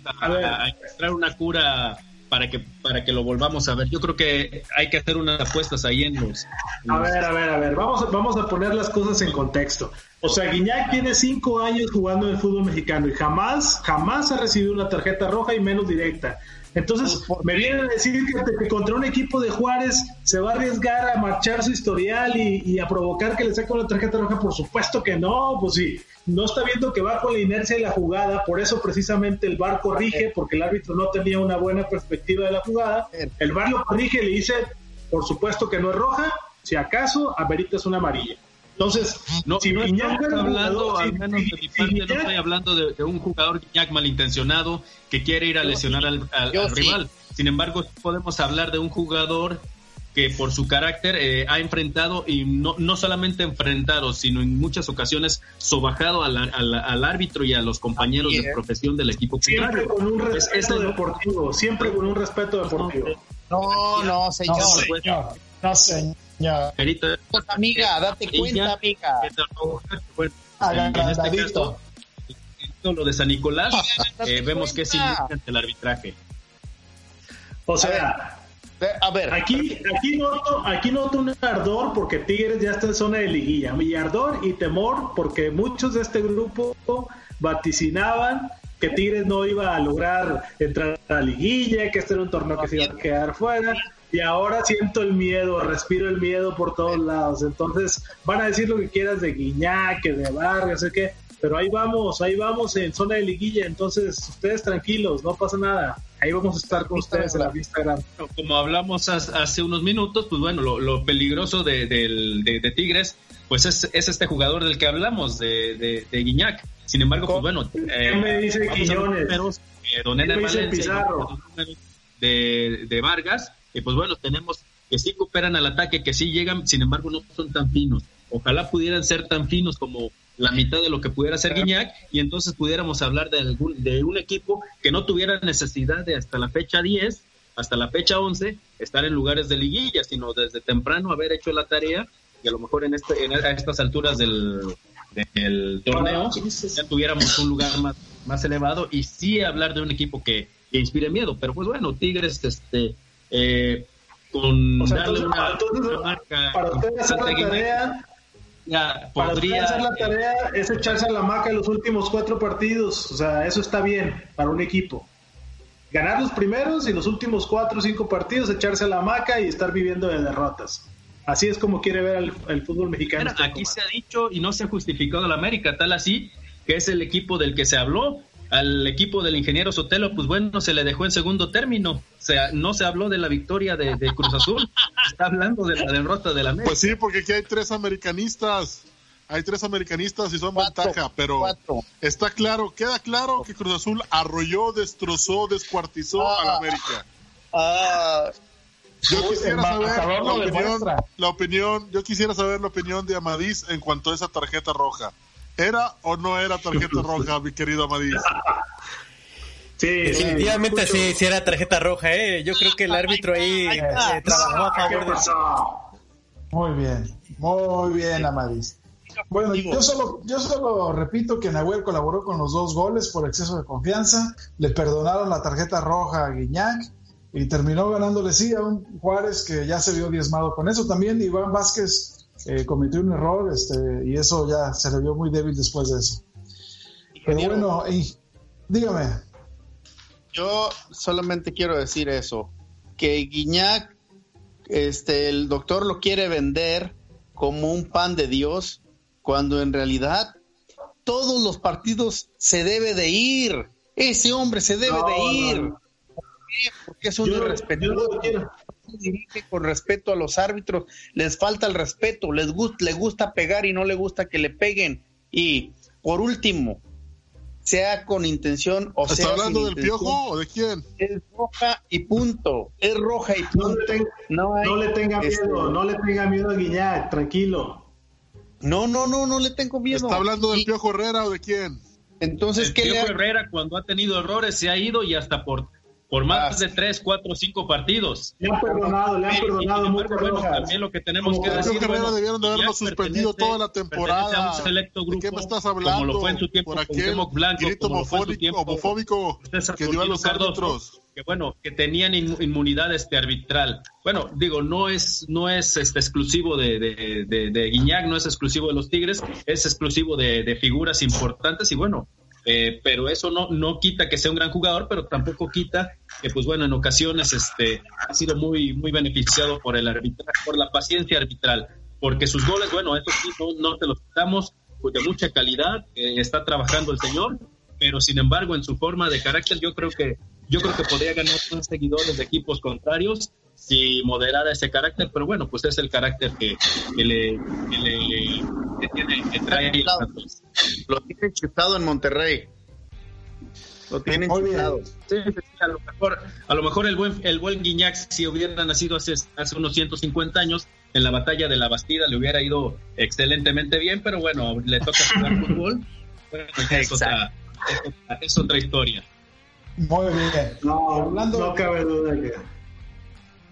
vamos 0.03 0.21
a 0.21 0.25
a, 0.25 0.29
ver. 0.29 0.45
a 0.45 0.69
encontrar 0.69 1.13
una 1.13 1.35
cura 1.37 1.97
para 2.29 2.49
que 2.49 2.59
para 2.81 3.03
que 3.05 3.11
lo 3.13 3.23
volvamos 3.23 3.67
a 3.69 3.75
ver. 3.75 3.87
Yo 3.89 3.99
creo 3.99 4.15
que 4.15 4.63
hay 4.75 4.89
que 4.89 4.97
hacer 4.97 5.17
unas 5.17 5.39
apuestas 5.39 5.85
ahí 5.85 6.03
en 6.03 6.15
los. 6.15 6.45
en 6.83 6.91
A 6.91 6.99
los- 6.99 7.09
ver, 7.11 7.23
a 7.23 7.31
ver, 7.31 7.49
a 7.49 7.57
ver, 7.57 7.75
vamos, 7.75 8.01
a- 8.01 8.05
vamos 8.05 8.35
a 8.37 8.47
poner 8.47 8.73
las 8.73 8.89
cosas 8.89 9.21
en 9.21 9.31
contexto. 9.31 9.91
O 10.21 10.29
sea, 10.29 10.51
Guiñac 10.51 10.89
tiene 10.91 11.13
cinco 11.13 11.59
años 11.61 11.91
jugando 11.91 12.27
en 12.27 12.33
el 12.35 12.39
fútbol 12.39 12.65
mexicano 12.65 13.07
y 13.07 13.13
jamás, 13.13 13.81
jamás 13.83 14.31
ha 14.31 14.37
recibido 14.37 14.73
una 14.73 14.89
tarjeta 14.89 15.29
roja 15.29 15.53
y 15.53 15.59
menos 15.59 15.87
directa. 15.87 16.39
Entonces, 16.77 17.23
me 17.43 17.55
vienen 17.55 17.85
a 17.85 17.87
decir 17.87 18.23
que, 18.25 18.55
que 18.55 18.67
contra 18.67 18.93
un 18.93 19.03
equipo 19.03 19.39
de 19.41 19.49
Juárez 19.49 19.99
se 20.23 20.39
va 20.39 20.51
a 20.51 20.55
arriesgar 20.55 21.09
a 21.09 21.19
marchar 21.19 21.63
su 21.63 21.71
historial 21.71 22.37
y, 22.37 22.61
y 22.65 22.79
a 22.79 22.87
provocar 22.87 23.35
que 23.35 23.45
le 23.45 23.55
saquen 23.55 23.77
una 23.77 23.87
tarjeta 23.87 24.19
roja. 24.19 24.39
Por 24.39 24.53
supuesto 24.53 25.01
que 25.01 25.17
no, 25.17 25.57
pues 25.59 25.73
sí, 25.73 25.99
no 26.27 26.45
está 26.45 26.63
viendo 26.63 26.93
que 26.93 27.01
va 27.01 27.19
con 27.19 27.33
la 27.33 27.39
inercia 27.39 27.77
de 27.77 27.81
la 27.81 27.91
jugada, 27.91 28.43
por 28.45 28.59
eso 28.59 28.79
precisamente 28.79 29.47
el 29.47 29.57
VAR 29.57 29.81
corrige, 29.81 30.31
porque 30.35 30.57
el 30.57 30.61
árbitro 30.61 30.93
no 30.93 31.09
tenía 31.09 31.39
una 31.39 31.57
buena 31.57 31.89
perspectiva 31.89 32.45
de 32.45 32.51
la 32.51 32.61
jugada. 32.61 33.09
El 33.39 33.53
VAR 33.53 33.69
lo 33.69 33.83
corrige 33.83 34.21
y 34.21 34.25
le 34.25 34.31
dice, 34.33 34.53
por 35.09 35.25
supuesto 35.25 35.67
que 35.67 35.79
no 35.79 35.89
es 35.89 35.95
roja, 35.95 36.31
si 36.61 36.75
acaso, 36.75 37.33
amerita 37.39 37.77
es 37.77 37.85
una 37.87 37.97
amarilla. 37.97 38.35
Entonces, 38.77 39.19
No, 39.45 39.59
si 39.59 39.73
no 39.73 39.83
Guiñac 39.85 40.17
fuera 40.19 40.39
hablando, 40.39 40.79
jugador, 40.91 41.01
al 41.03 41.13
menos 41.13 41.41
si- 41.41 41.49
de 41.49 41.55
mi 41.55 41.61
si 41.61 41.67
parte, 41.79 41.93
no 41.95 42.03
estoy 42.21 42.35
hablando 42.35 42.75
de, 42.75 42.93
de 42.93 43.03
un 43.03 43.17
jugador 43.19 43.59
Guiñac 43.59 43.89
malintencionado 43.91 44.83
que 45.09 45.23
quiere 45.23 45.47
ir 45.47 45.57
a 45.57 45.63
lesionar 45.63 46.05
al, 46.05 46.29
al- 46.31 46.51
Yo 46.51 46.61
al 46.63 46.69
sí. 46.69 46.75
rival. 46.81 47.09
Sin 47.35 47.47
embargo, 47.47 47.85
podemos 48.03 48.39
hablar 48.39 48.71
de 48.71 48.77
un 48.77 48.89
jugador 48.89 49.59
que 50.13 50.29
por 50.31 50.51
su 50.51 50.67
carácter 50.67 51.15
eh, 51.15 51.45
ha 51.47 51.59
enfrentado 51.59 52.23
y 52.27 52.43
no, 52.45 52.75
no 52.77 52.95
solamente 52.97 53.43
enfrentado, 53.43 54.13
sino 54.13 54.41
en 54.41 54.57
muchas 54.59 54.89
ocasiones 54.89 55.41
sobajado 55.57 56.23
al, 56.23 56.37
al- 56.37 56.73
al 56.75 57.03
árbitro 57.03 57.43
y 57.43 57.53
a 57.55 57.61
los 57.61 57.79
compañeros 57.79 58.31
de 58.31 58.39
es. 58.39 58.53
profesión 58.53 58.95
del 58.97 59.09
equipo 59.11 59.39
Siempre 59.41 59.85
contrario. 59.85 59.89
con 59.95 60.05
un 60.13 60.19
Pues 60.19 60.33
respeto 60.51 60.79
deportivo, 60.79 61.53
siempre 61.53 61.91
con 61.93 62.05
un 62.07 62.15
respeto 62.15 62.63
deportivo. 62.63 63.07
no, 63.49 64.03
no, 64.03 64.31
señor. 64.31 64.57
No, 64.57 64.65
señor. 64.67 65.25
No, 65.63 65.75
señor. 65.75 66.15
Ahorita- 66.77 67.17
Pues, 67.31 67.43
amiga, 67.49 67.99
date 67.99 68.25
Y 68.31 68.39
cuenta, 68.39 68.55
ya- 68.57 68.73
amiga. 68.73 69.21
Bueno, 70.15 70.33
en 70.59 71.09
este 71.09 71.37
caso, 71.43 71.77
lo 72.83 73.03
de 73.03 73.13
San 73.13 73.27
Nicolás, 73.27 73.73
Date 74.17 74.37
eh, 74.37 74.41
vemos 74.41 74.73
que 74.73 74.83
es 74.83 74.91
cuenta. 74.91 75.15
inocente 75.19 75.49
el 75.51 75.57
arbitraje. 75.57 76.13
O 77.65 77.77
sea, 77.77 78.33
A 79.01 79.09
ver, 79.11 79.33
aquí, 79.33 79.79
aquí, 79.97 80.17
noto, 80.17 80.61
aquí 80.65 80.91
noto 80.91 81.17
un 81.17 81.35
ardor 81.41 81.93
porque 81.93 82.19
Tigres 82.19 82.61
ya 82.61 82.71
está 82.71 82.85
en 82.85 82.93
zona 82.93 83.17
de 83.17 83.27
liguilla. 83.27 83.75
Y 83.79 83.95
ardor 83.95 84.39
y 84.43 84.53
temor 84.53 85.13
porque 85.15 85.49
muchos 85.49 85.95
de 85.95 86.01
este 86.01 86.21
grupo 86.21 86.75
vaticinaban 87.39 88.51
que 88.79 88.89
Tigres 88.89 89.25
no 89.25 89.45
iba 89.47 89.75
a 89.75 89.79
lograr 89.79 90.43
entrar 90.59 90.99
a 91.09 91.13
la 91.15 91.21
liguilla, 91.21 91.89
que 91.89 91.97
este 91.99 92.13
era 92.13 92.21
un 92.21 92.29
torneo 92.29 92.59
que 92.59 92.67
se 92.67 92.75
iba 92.75 92.93
a 92.93 92.97
quedar 92.97 93.33
fuera. 93.33 93.73
Y 94.11 94.19
ahora 94.21 94.63
siento 94.63 95.01
el 95.01 95.13
miedo, 95.13 95.59
respiro 95.59 96.07
el 96.09 96.19
miedo 96.21 96.55
por 96.55 96.75
todos 96.75 96.97
lados. 96.99 97.41
Entonces 97.43 98.01
van 98.23 98.41
a 98.41 98.47
decir 98.47 98.69
lo 98.69 98.77
que 98.77 98.87
quieras 98.89 99.19
de 99.21 99.33
Guiñac, 99.33 100.01
que 100.01 100.13
de 100.13 100.29
Vargas, 100.31 100.79
sé 100.81 100.91
qué. 100.91 101.11
Pero 101.41 101.57
ahí 101.57 101.69
vamos, 101.69 102.19
ahí 102.21 102.35
vamos 102.35 102.75
en 102.77 102.93
zona 102.93 103.15
de 103.15 103.21
liguilla. 103.23 103.65
Entonces 103.65 104.17
ustedes 104.29 104.63
tranquilos, 104.63 105.23
no 105.23 105.35
pasa 105.35 105.57
nada. 105.57 105.97
Ahí 106.19 106.31
vamos 106.31 106.55
a 106.55 106.57
estar 106.59 106.87
con 106.87 106.99
ustedes 106.99 107.35
en 107.35 107.41
la 107.41 107.51
Instagram. 107.53 108.01
Como 108.35 108.55
hablamos 108.55 109.07
hace 109.09 109.61
unos 109.61 109.83
minutos, 109.83 110.25
pues 110.29 110.39
bueno, 110.41 110.61
lo, 110.63 110.79
lo 110.79 111.05
peligroso 111.05 111.63
de, 111.63 111.85
de- 111.85 112.59
de 112.59 112.71
Tigres, 112.71 113.15
pues 113.49 113.65
es, 113.67 113.87
es 113.93 114.09
este 114.09 114.25
jugador 114.25 114.63
del 114.63 114.77
que 114.79 114.87
hablamos, 114.87 115.37
de, 115.37 115.75
de, 115.75 116.07
de 116.09 116.17
Guiñac. 116.23 116.63
Sin 116.85 117.01
embargo, 117.03 117.27
pues 117.27 117.41
bueno, 117.41 117.69
¿Qué 117.71 118.15
me 118.15 118.37
dice 118.39 118.65
los 118.65 118.73
Quiñones? 118.75 119.23
números, 119.27 119.61
eh, 119.83 120.01
don 120.03 120.17
¿Qué 120.17 120.25
me 120.25 120.33
dice 120.37 120.55
Valencia 120.57 120.69
Pizarro? 120.71 121.39
números 121.49 121.77
de, 122.19 122.85
de 122.89 123.01
Vargas, 123.01 123.51
y 123.77 123.81
pues 123.81 123.95
bueno, 123.95 124.15
tenemos 124.15 124.61
que 124.89 124.97
sí 124.97 125.13
cooperan 125.13 125.55
al 125.55 125.67
ataque, 125.67 126.01
que 126.01 126.13
sí 126.13 126.31
llegan, 126.31 126.67
sin 126.67 126.81
embargo, 126.81 127.11
no 127.11 127.21
son 127.35 127.51
tan 127.51 127.69
finos. 127.69 128.01
Ojalá 128.31 128.71
pudieran 128.71 129.03
ser 129.03 129.27
tan 129.27 129.47
finos 129.47 129.77
como 129.77 130.09
la 130.37 130.51
mitad 130.51 130.81
de 130.81 130.89
lo 130.89 130.99
que 130.99 131.11
pudiera 131.11 131.37
ser 131.37 131.53
Guiñac 131.53 131.93
y 132.11 132.19
entonces 132.19 132.53
pudiéramos 132.53 133.03
hablar 133.03 133.29
de, 133.29 133.39
algún, 133.39 133.83
de 133.83 134.03
un 134.03 134.17
equipo 134.17 134.63
que 134.81 134.91
no 134.91 135.05
tuviera 135.05 135.39
necesidad 135.41 136.03
de 136.03 136.15
hasta 136.15 136.39
la 136.39 136.49
fecha 136.49 136.81
10, 136.81 137.21
hasta 137.55 137.75
la 137.75 137.89
fecha 137.89 138.19
11, 138.19 138.57
estar 138.79 139.05
en 139.05 139.13
lugares 139.13 139.47
de 139.47 139.57
liguilla, 139.57 140.03
sino 140.03 140.33
desde 140.33 140.59
temprano 140.59 141.11
haber 141.11 141.31
hecho 141.31 141.51
la 141.51 141.65
tarea 141.65 142.07
y 142.43 142.47
a 142.47 142.51
lo 142.51 142.57
mejor 142.57 142.83
en, 142.83 142.95
este, 142.95 143.25
en 143.25 143.33
a 143.33 143.51
estas 143.51 143.79
alturas 143.79 144.17
del, 144.17 144.59
del 145.35 145.83
torneo 145.85 146.31
ya 146.33 146.83
tuviéramos 146.83 147.37
un 147.37 147.49
lugar 147.49 147.77
más, 147.77 147.95
más 148.25 148.43
elevado 148.43 148.87
y 148.89 149.03
sí 149.03 149.41
hablar 149.41 149.75
de 149.75 149.81
un 149.81 149.91
equipo 149.91 150.23
que, 150.23 150.47
que 150.71 150.79
inspire 150.79 151.11
miedo. 151.11 151.37
Pero 151.39 151.53
pues 151.53 151.67
bueno, 151.67 151.93
Tigres, 151.93 152.43
este, 152.43 152.95
eh, 153.31 153.85
con 154.31 154.81
O 154.81 154.87
sea, 154.87 154.97
darle 154.97 155.19
entonces, 155.19 155.25
una, 155.25 155.49
entonces, 155.51 155.85
una 155.85 156.01
marca 156.01 156.51
para 156.53 156.71
ustedes 156.71 156.99
hacer 156.99 157.17
la 157.17 157.31
a 157.31 157.49
tarea, 157.49 158.05
ya 158.65 159.11
para 159.13 159.31
podría 159.31 159.63
hacer 159.63 159.81
la 159.81 159.95
tarea 159.95 160.33
es 160.53 160.69
echarse 160.69 161.05
a 161.05 161.11
la 161.11 161.21
maca 161.21 161.49
en 161.49 161.57
los 161.57 161.67
últimos 161.67 162.09
cuatro 162.09 162.37
partidos. 162.37 163.11
O 163.11 163.17
sea, 163.17 163.45
eso 163.45 163.61
está 163.61 163.81
bien 163.81 164.23
para 164.35 164.49
un 164.49 164.61
equipo. 164.61 165.07
Ganar 165.91 166.21
los 166.21 166.31
primeros 166.31 166.87
y 166.87 166.93
los 166.93 167.07
últimos 167.07 167.47
cuatro 167.47 167.79
o 167.79 167.81
cinco 167.81 168.09
partidos, 168.09 168.49
echarse 168.49 168.83
a 168.83 168.87
la 168.87 169.01
maca 169.01 169.39
y 169.39 169.47
estar 169.47 169.71
viviendo 169.71 170.07
de 170.07 170.21
derrotas. 170.21 170.89
Así 171.25 171.47
es 171.47 171.57
como 171.57 171.81
quiere 171.81 172.01
ver 172.01 172.17
el, 172.17 172.33
el 172.49 172.65
fútbol 172.65 172.89
mexicano. 172.89 173.23
Mira, 173.23 173.31
este 173.31 173.43
aquí 173.43 173.65
se 173.65 173.81
ha 173.81 173.87
dicho 173.87 174.29
y 174.31 174.39
no 174.39 174.51
se 174.51 174.65
ha 174.65 174.67
justificado 174.67 175.25
el 175.25 175.31
América, 175.31 175.77
tal 175.77 175.93
así 175.93 176.31
que 176.67 176.75
es 176.75 176.89
el 176.89 177.01
equipo 177.01 177.37
del 177.37 177.55
que 177.55 177.65
se 177.65 177.77
habló. 177.77 178.19
Al 178.49 178.87
equipo 178.87 179.21
del 179.23 179.35
ingeniero 179.35 179.71
Sotelo, 179.71 180.15
pues 180.15 180.27
bueno, 180.27 180.61
se 180.61 180.73
le 180.73 180.83
dejó 180.83 181.05
en 181.05 181.11
segundo 181.11 181.51
término. 181.51 181.91
O 181.91 182.01
sea, 182.19 182.51
no 182.53 182.73
se 182.73 182.85
habló 182.85 183.09
de 183.09 183.17
la 183.17 183.27
victoria 183.27 183.75
de, 183.75 183.95
de 183.95 184.13
Cruz 184.15 184.33
Azul, 184.33 184.69
está 185.09 185.25
hablando 185.25 185.65
de 185.65 185.75
la 185.75 185.91
derrota 185.91 186.33
del 186.33 186.47
América. 186.47 186.69
Pues 186.69 186.79
sí, 186.79 186.95
porque 186.95 187.19
aquí 187.19 187.31
hay 187.33 187.43
tres 187.43 187.71
americanistas. 187.71 188.83
Hay 189.29 189.43
tres 189.43 189.61
americanistas 189.65 190.31
y 190.33 190.39
son 190.39 190.53
Cuatro, 190.53 190.85
ventaja, 190.85 191.11
pero 191.13 191.39
cuatro. 191.39 191.81
está 191.99 192.29
claro, 192.29 192.73
queda 192.73 192.97
claro 192.99 193.43
que 193.45 193.53
Cruz 193.53 193.75
Azul 193.75 194.01
arrolló, 194.09 194.71
destrozó, 194.71 195.47
descuartizó 195.47 196.25
Ah. 196.25 196.41
a 196.41 196.45
la 196.45 196.57
América. 196.57 197.05
ah, 197.51 198.31
Yo 199.11 199.29
quisiera 199.29 199.61
saber 199.61 200.23
la 200.23 200.31
opinión, 200.33 200.81
la 201.17 201.27
opinión, 201.27 201.91
yo 201.91 202.03
quisiera 202.03 202.33
saber 202.33 202.61
la 202.61 202.67
opinión 202.67 203.05
de 203.05 203.15
Amadís 203.15 203.65
en 203.67 203.81
cuanto 203.81 204.11
a 204.11 204.15
esa 204.15 204.29
tarjeta 204.29 204.71
roja. 204.71 205.11
¿Era 205.57 205.95
o 206.03 206.15
no 206.17 206.39
era 206.39 206.57
tarjeta 206.57 207.01
roja, 207.01 207.39
mi 207.39 207.51
querido 207.51 207.85
Amadís? 207.85 208.15
Sí, 209.77 209.87
Definitivamente 209.87 210.87
sí, 210.87 211.13
sí, 211.15 211.25
era 211.25 211.43
tarjeta 211.43 211.79
roja, 211.79 212.13
¿eh? 212.13 212.43
Yo 212.43 212.53
creo 212.53 212.71
que 212.75 212.85
el 212.85 212.93
árbitro 212.93 213.33
ahí 213.33 213.67
eh, 213.67 214.21
trabajó 214.23 214.63
a 214.63 214.73
favor 214.73 215.05
de 215.05 215.13
Muy 216.51 216.71
bien, 216.73 217.19
muy 217.37 217.93
bien, 217.93 218.25
Amadís. 218.25 218.79
Bueno, 219.29 219.55
yo 219.55 219.81
solo, 219.81 220.21
yo 220.25 220.39
solo 220.39 220.93
repito 220.93 221.39
que 221.39 221.51
Nahuel 221.51 221.83
colaboró 221.83 222.23
con 222.23 222.37
los 222.37 222.53
dos 222.53 222.73
goles 222.75 223.09
por 223.09 223.27
exceso 223.27 223.57
de 223.57 223.65
confianza, 223.65 224.35
le 224.57 224.69
perdonaron 224.69 225.29
la 225.29 225.41
tarjeta 225.41 225.81
roja 225.81 226.25
a 226.25 226.29
Guiñac 226.29 226.91
y 227.33 227.47
terminó 227.47 227.89
ganándole 227.89 228.33
sí 228.33 228.53
a 228.53 228.61
un 228.61 228.99
Juárez 228.99 229.43
que 229.43 229.65
ya 229.65 229.79
se 229.79 229.93
vio 229.93 230.09
diezmado 230.09 230.55
con 230.55 230.67
eso. 230.69 230.87
También 230.87 231.21
Iván 231.21 231.51
Vázquez 231.51 232.16
eh, 232.47 232.65
cometió 232.65 233.01
un 233.01 233.11
error 233.11 233.51
este, 233.53 233.75
y 234.05 234.15
eso 234.15 234.47
ya 234.49 234.73
se 234.73 234.89
le 234.91 235.01
vio 235.01 235.15
muy 235.15 235.29
débil 235.29 235.55
después 235.55 235.91
de 235.91 235.99
eso. 235.99 236.23
Pero 237.25 237.37
bueno, 237.37 237.83
y, 237.89 238.15
dígame. 238.69 239.21
Yo 240.31 240.69
solamente 240.91 241.51
quiero 241.51 241.77
decir 241.77 242.07
eso, 242.09 242.49
que 242.95 243.17
Guiñac, 243.17 243.95
este, 244.67 245.29
el 245.29 245.49
doctor 245.49 245.85
lo 245.85 245.99
quiere 245.99 246.27
vender 246.29 246.95
como 247.33 247.73
un 247.73 247.85
pan 247.89 248.15
de 248.15 248.27
Dios 248.27 248.81
cuando 249.21 249.61
en 249.61 249.73
realidad 249.73 250.35
todos 251.03 251.43
los 251.43 251.57
partidos 251.57 252.29
se 252.37 252.63
debe 252.63 252.93
de 252.93 253.09
ir. 253.09 253.69
Ese 253.95 254.31
hombre 254.31 254.61
se 254.61 254.77
debe 254.77 254.97
de 254.97 255.33
ir. 255.33 255.73
Porque 256.85 257.09
es 257.09 257.19
un 257.19 257.29
irrespetuoso. 257.29 258.19
Dirige 258.97 259.43
con 259.49 259.63
respeto 259.63 260.11
a 260.11 260.15
los 260.15 260.37
árbitros, 260.37 260.85
les 261.13 261.37
falta 261.37 261.67
el 261.67 261.73
respeto, 261.73 262.31
les 262.31 262.51
gusta, 262.51 262.85
le 262.85 262.93
gusta 262.93 263.33
pegar 263.33 263.65
y 263.65 263.73
no 263.73 263.83
le 263.85 263.95
gusta 263.95 264.29
que 264.29 264.39
le 264.39 264.49
peguen. 264.49 265.03
Y 265.31 265.73
por 266.01 266.21
último, 266.21 266.81
sea 267.67 268.05
con 268.05 268.23
intención 268.23 268.93
o 268.95 269.05
¿Está 269.05 269.29
hablando 269.29 269.65
del 269.65 269.75
piojo 269.75 270.29
o 270.29 270.37
de 270.37 270.47
quién? 270.47 270.85
Es 270.97 271.21
roja 271.37 271.83
y 271.89 271.99
punto. 271.99 272.71
Es 272.77 272.95
roja 272.95 273.37
y 273.37 273.43
punto. 273.43 273.93
No, 274.29 274.77
le, 274.77 274.89
tenga 274.89 275.19
miedo, 275.19 275.31
este, 275.31 275.47
no 275.47 275.83
le 275.83 275.95
tenga 275.95 276.27
miedo 276.27 276.49
a 276.49 276.53
Guiñac, 276.55 277.09
tranquilo. 277.09 277.85
No, 278.61 278.87
no, 278.87 279.05
no, 279.05 279.27
no 279.27 279.39
le 279.39 279.49
tengo 279.51 279.81
miedo. 279.81 280.07
¿Está 280.07 280.15
hablando 280.15 280.51
del 280.51 280.63
Piojo 280.63 280.91
Herrera 280.91 281.25
o 281.25 281.29
de 281.29 281.39
quién? 281.39 281.81
Entonces, 282.21 282.69
el 282.69 282.73
Piojo 282.73 283.07
Herrera 283.07 283.49
cuando 283.51 283.75
ha 283.75 283.83
tenido 283.83 284.17
errores 284.17 284.57
se 284.57 284.69
ha 284.69 284.77
ido 284.77 285.03
y 285.03 285.15
hasta 285.15 285.43
por 285.43 285.67
por 286.09 286.25
más 286.25 286.61
ah. 286.61 286.65
de 286.65 286.71
tres, 286.73 287.01
cuatro, 287.03 287.35
cinco 287.35 287.67
partidos. 287.67 288.35
Le 288.39 288.49
han 288.53 288.61
perdonado, 288.61 289.17
le 289.17 289.27
han 289.27 289.39
perdonado 289.39 289.89
mucho. 289.89 290.15
Bueno, 290.19 290.41
también 290.41 290.81
lo 290.81 290.91
que 290.91 291.01
tenemos 291.01 291.39
que 291.39 291.49
decir. 291.49 291.85
Bueno, 291.85 292.11
debieron 292.11 292.41
de 292.41 292.47
haberlo 292.47 292.73
suspendido 292.73 293.33
toda 293.33 293.57
la 293.57 293.71
temporada. 293.71 294.51
Un 294.51 294.63
selecto 294.63 295.01
grupo, 295.01 295.15
¿De 295.15 295.29
qué 295.29 295.35
me 295.35 295.41
estás 295.41 295.65
hablando? 295.65 295.99
Como 295.99 296.13
lo 296.13 296.19
fue 296.21 296.31
en 296.31 296.39
su 296.39 296.47
tiempo 296.49 296.73
por 296.73 296.81
aquel 296.81 297.15
Blanco, 297.31 297.65
grito 297.65 297.87
homofóbico, 297.87 298.57
homofóbico 298.57 299.39
que 299.77 299.87
dio 299.87 300.01
a 300.01 300.05
los 300.05 300.25
árbitros. 300.25 301.01
Que 301.13 301.23
bueno, 301.23 301.55
que 301.63 301.71
tenían 301.71 302.13
inmunidad 302.13 302.93
este 302.93 303.17
arbitral. 303.17 303.81
Bueno, 304.03 304.29
digo, 304.35 304.61
no 304.61 304.87
es, 304.87 305.25
no 305.27 305.49
es 305.49 305.75
este 305.75 305.97
exclusivo 305.97 306.57
de, 306.57 306.77
de, 306.77 307.25
de, 307.27 307.49
de 307.49 307.69
Guiñac, 307.71 308.05
no 308.05 308.15
es 308.15 308.25
exclusivo 308.27 308.67
de 308.67 308.75
los 308.75 308.89
Tigres, 308.89 309.23
es 309.47 309.65
exclusivo 309.65 310.15
de, 310.15 310.43
de 310.43 310.55
figuras 310.57 311.01
importantes 311.01 311.71
y 311.71 311.75
bueno, 311.75 312.07
eh, 312.49 312.79
pero 312.81 313.09
eso 313.09 313.29
no, 313.29 313.49
no 313.49 313.77
quita 313.77 314.07
que 314.07 314.17
sea 314.17 314.31
un 314.31 314.37
gran 314.37 314.51
jugador, 314.51 314.87
pero 314.87 315.05
tampoco 315.05 315.49
quita 315.49 315.97
que, 316.21 316.29
pues 316.29 316.45
bueno, 316.45 316.63
en 316.63 316.71
ocasiones 316.71 317.33
este, 317.33 317.83
ha 318.07 318.13
sido 318.13 318.37
muy, 318.37 318.71
muy 318.71 318.89
beneficiado 318.89 319.59
por 319.59 319.75
el 319.75 319.85
arbitral, 319.85 320.31
por 320.45 320.57
la 320.57 320.71
paciencia 320.71 321.17
arbitral, 321.17 321.67
porque 321.99 322.25
sus 322.25 322.47
goles, 322.47 322.71
bueno, 322.71 322.95
eso 322.95 323.11
sí, 323.21 323.31
no, 323.37 323.71
no 323.71 323.77
te 323.77 323.85
los 323.85 323.99
quitamos, 323.99 324.53
pues 324.81 324.93
de 324.93 325.01
mucha 325.01 325.29
calidad, 325.29 325.85
eh, 325.93 326.21
está 326.21 326.45
trabajando 326.45 326.93
el 326.93 326.99
señor, 326.99 327.37
pero 327.77 327.99
sin 327.99 328.17
embargo, 328.17 328.55
en 328.55 328.63
su 328.63 328.77
forma 328.77 329.09
de 329.09 329.21
carácter, 329.21 329.59
yo 329.59 329.73
creo 329.73 329.89
que, 329.89 330.17
yo 330.47 330.61
creo 330.61 330.73
que 330.73 330.83
podría 330.85 331.13
ganar 331.13 331.35
más 331.51 331.65
seguidores 331.65 332.15
de 332.15 332.23
equipos 332.23 332.61
contrarios 332.61 333.33
si 333.67 334.01
moderara 334.05 334.51
ese 334.51 334.71
carácter, 334.71 335.09
pero 335.13 335.25
bueno, 335.25 335.49
pues 335.49 335.65
es 335.65 335.77
el 335.77 335.89
carácter 335.89 336.31
que, 336.39 336.55
le, 336.95 337.37
que 337.69 337.77
le 337.77 338.41
que 338.79 338.87
tiene, 338.93 339.29
que 339.29 339.39
trae. 339.41 339.83
Lo 340.87 341.01
tienen 341.01 341.33
chutado 341.33 341.75
en 341.75 341.83
Monterrey. 341.83 342.47
Lo 343.91 344.01
tienen 344.01 344.29
chutado. 344.29 344.79
Sí, 345.07 345.17
a 345.59 345.67
lo 345.67 345.79
mejor, 345.81 346.19
a 346.47 346.55
lo 346.55 346.63
mejor 346.63 346.87
el 346.87 346.95
buen, 346.95 347.19
el 347.23 347.39
buen 347.39 347.61
Guiñac, 347.61 347.95
si 347.95 348.25
hubiera 348.25 348.63
nacido 348.63 348.95
hace, 348.95 349.15
hace 349.35 349.57
unos 349.57 349.73
150 349.73 350.39
años, 350.39 350.67
en 350.93 351.03
la 351.03 351.11
batalla 351.11 351.49
de 351.49 351.57
la 351.57 351.67
Bastida 351.67 352.07
le 352.07 352.15
hubiera 352.15 352.41
ido 352.41 352.77
excelentemente 352.95 353.79
bien, 353.79 354.01
pero 354.01 354.19
bueno, 354.19 354.61
le 354.63 354.79
toca 354.79 354.99
jugar 355.13 355.39
fútbol. 355.45 355.85
es, 356.71 356.91
otra, 356.93 357.33
es, 358.21 358.37
otra, 358.37 358.57
historia. 358.57 359.03
Muy 359.75 360.05
bien. 360.13 360.57
No, 360.63 361.03
hablando, 361.03 361.39
no 361.39 361.53
cabe 361.53 361.83
duda 361.83 362.13
que 362.15 362.56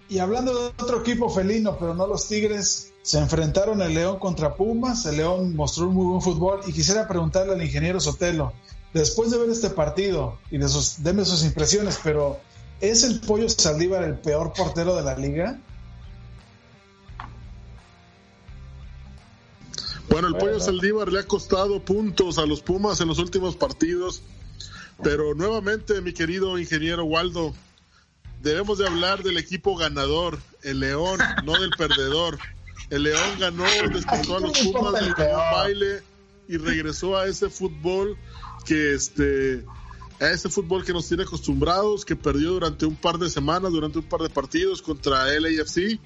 y 0.08 0.18
hablando 0.18 0.54
de 0.54 0.66
otro 0.82 1.00
equipo 1.00 1.28
felino, 1.28 1.76
pero 1.78 1.94
no 1.94 2.06
los 2.06 2.28
Tigres, 2.28 2.92
se 3.02 3.18
enfrentaron 3.18 3.82
el 3.82 3.94
León 3.94 4.18
contra 4.18 4.54
Pumas. 4.54 5.06
El 5.06 5.18
León 5.18 5.56
mostró 5.56 5.88
un 5.88 5.94
muy 5.94 6.06
buen 6.06 6.22
fútbol. 6.22 6.60
Y 6.66 6.72
quisiera 6.72 7.08
preguntarle 7.08 7.54
al 7.54 7.62
ingeniero 7.62 8.00
Sotelo, 8.00 8.52
después 8.92 9.30
de 9.30 9.38
ver 9.38 9.50
este 9.50 9.70
partido 9.70 10.38
y 10.50 10.58
de 10.58 10.68
sus, 10.68 11.02
deme 11.02 11.24
sus 11.24 11.44
impresiones, 11.44 11.98
pero 12.02 12.38
¿es 12.80 13.02
el 13.04 13.20
Pollo 13.20 13.48
Saldívar 13.48 14.04
el 14.04 14.18
peor 14.18 14.52
portero 14.52 14.96
de 14.96 15.02
la 15.02 15.16
liga? 15.16 15.58
Bueno, 20.08 20.28
el 20.28 20.36
Pollo 20.36 20.60
Saldívar 20.60 21.12
le 21.12 21.20
ha 21.20 21.26
costado 21.26 21.84
puntos 21.84 22.38
a 22.38 22.46
los 22.46 22.62
Pumas 22.62 23.00
en 23.00 23.08
los 23.08 23.18
últimos 23.18 23.56
partidos. 23.56 24.22
Pero 25.02 25.34
nuevamente, 25.34 26.00
mi 26.00 26.14
querido 26.14 26.58
ingeniero 26.58 27.04
Waldo, 27.04 27.52
debemos 28.46 28.78
de 28.78 28.86
hablar 28.86 29.24
del 29.24 29.38
equipo 29.38 29.76
ganador, 29.76 30.38
el 30.62 30.78
León, 30.78 31.18
no 31.44 31.58
del 31.58 31.70
perdedor. 31.70 32.38
El 32.90 33.02
León 33.02 33.38
ganó, 33.40 33.64
despertó 33.92 34.36
a 34.36 34.40
los 34.40 34.56
Pumas 34.60 34.92
del 34.92 35.12
baile 35.14 36.02
y 36.46 36.56
regresó 36.56 37.16
a 37.16 37.26
ese 37.26 37.50
fútbol 37.50 38.16
que 38.64 38.94
este 38.94 39.64
a 40.20 40.30
ese 40.30 40.48
fútbol 40.48 40.84
que 40.84 40.92
nos 40.92 41.08
tiene 41.08 41.24
acostumbrados, 41.24 42.04
que 42.04 42.14
perdió 42.14 42.52
durante 42.52 42.86
un 42.86 42.94
par 42.94 43.18
de 43.18 43.28
semanas, 43.28 43.72
durante 43.72 43.98
un 43.98 44.08
par 44.08 44.20
de 44.20 44.30
partidos 44.30 44.80
contra 44.80 45.24
LAFC. 45.26 45.98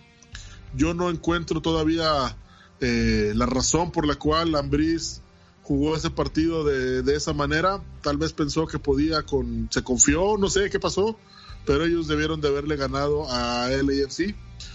Yo 0.75 0.95
no 0.95 1.11
encuentro 1.11 1.61
todavía 1.61 2.37
eh, 2.81 3.33
la 3.37 3.45
razón 3.45 3.93
por 3.93 4.07
la 4.07 4.15
cual 4.15 4.53
Lambris 4.53 5.21
jugó 5.63 5.95
ese 5.95 6.11
partido 6.11 6.65
de, 6.65 7.03
de, 7.03 7.15
esa 7.15 7.35
manera. 7.35 7.83
Tal 8.03 8.17
vez 8.17 8.33
pensó 8.33 8.67
que 8.67 8.79
podía 8.79 9.23
con, 9.25 9.69
se 9.71 9.83
confió, 9.83 10.39
no 10.39 10.49
sé 10.49 10.71
qué 10.71 10.81
pasó, 10.81 11.17
pero 11.65 11.85
ellos 11.85 12.09
debieron 12.09 12.41
de 12.41 12.49
haberle 12.49 12.77
ganado 12.77 13.31
a 13.31 13.69
LAFC. 13.69 14.35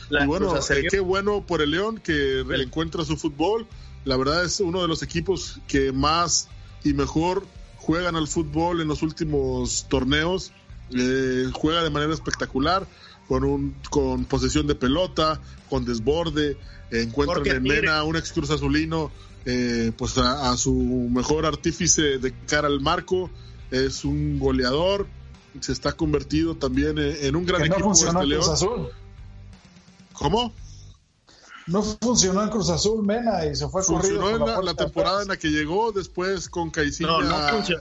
y 0.09 0.25
bueno, 0.25 0.55
eh, 0.57 0.87
qué 0.89 0.99
bueno 0.99 1.45
por 1.45 1.61
el 1.61 1.71
León 1.71 1.99
que 2.03 2.43
reencuentra 2.45 3.03
su 3.03 3.17
fútbol. 3.17 3.67
La 4.03 4.17
verdad 4.17 4.45
es 4.45 4.59
uno 4.59 4.81
de 4.81 4.87
los 4.87 5.01
equipos 5.01 5.59
que 5.67 5.91
más 5.91 6.47
y 6.83 6.93
mejor 6.93 7.45
juegan 7.77 8.15
al 8.15 8.27
fútbol 8.27 8.81
en 8.81 8.87
los 8.87 9.01
últimos 9.01 9.87
torneos. 9.89 10.51
Eh, 10.91 11.49
juega 11.51 11.83
de 11.83 11.89
manera 11.89 12.13
espectacular, 12.13 12.87
con, 13.27 13.43
un, 13.43 13.75
con 13.89 14.25
posesión 14.25 14.67
de 14.67 14.75
pelota, 14.75 15.41
con 15.69 15.85
desborde. 15.85 16.57
encuentra 16.91 17.55
en 17.55 17.63
Mena, 17.63 18.03
un 18.03 18.15
ex 18.15 18.31
Cruz 18.31 18.51
Azulino, 18.51 19.11
eh, 19.45 19.91
pues 19.97 20.17
a, 20.17 20.55
su 20.57 20.73
mejor 21.11 21.45
artífice 21.45 22.19
de 22.19 22.33
cara 22.45 22.67
al 22.67 22.81
marco. 22.81 23.31
Es 23.71 24.05
un 24.05 24.37
goleador 24.37 25.07
se 25.61 25.71
está 25.71 25.93
convertido 25.93 26.55
también 26.55 26.97
en, 26.97 27.35
un 27.35 27.45
gran 27.45 27.61
equipo 27.61 27.85
funcionó 27.85 28.21
este 28.21 28.35
Cruz 28.35 28.49
Azul. 28.49 28.89
¿Cómo? 30.13 30.53
No 31.67 31.81
funcionó 31.81 32.43
en 32.43 32.49
Cruz 32.49 32.69
Azul, 32.69 33.03
Mena, 33.03 33.45
y 33.45 33.55
se 33.55 33.67
fue 33.67 33.81
Funcionó 33.83 34.29
en 34.29 34.65
la, 34.65 34.75
temporada 34.75 35.23
en 35.23 35.29
la 35.29 35.37
que 35.37 35.49
llegó, 35.49 35.91
después 35.91 36.47
con 36.47 36.69
Caiciña, 36.69 37.09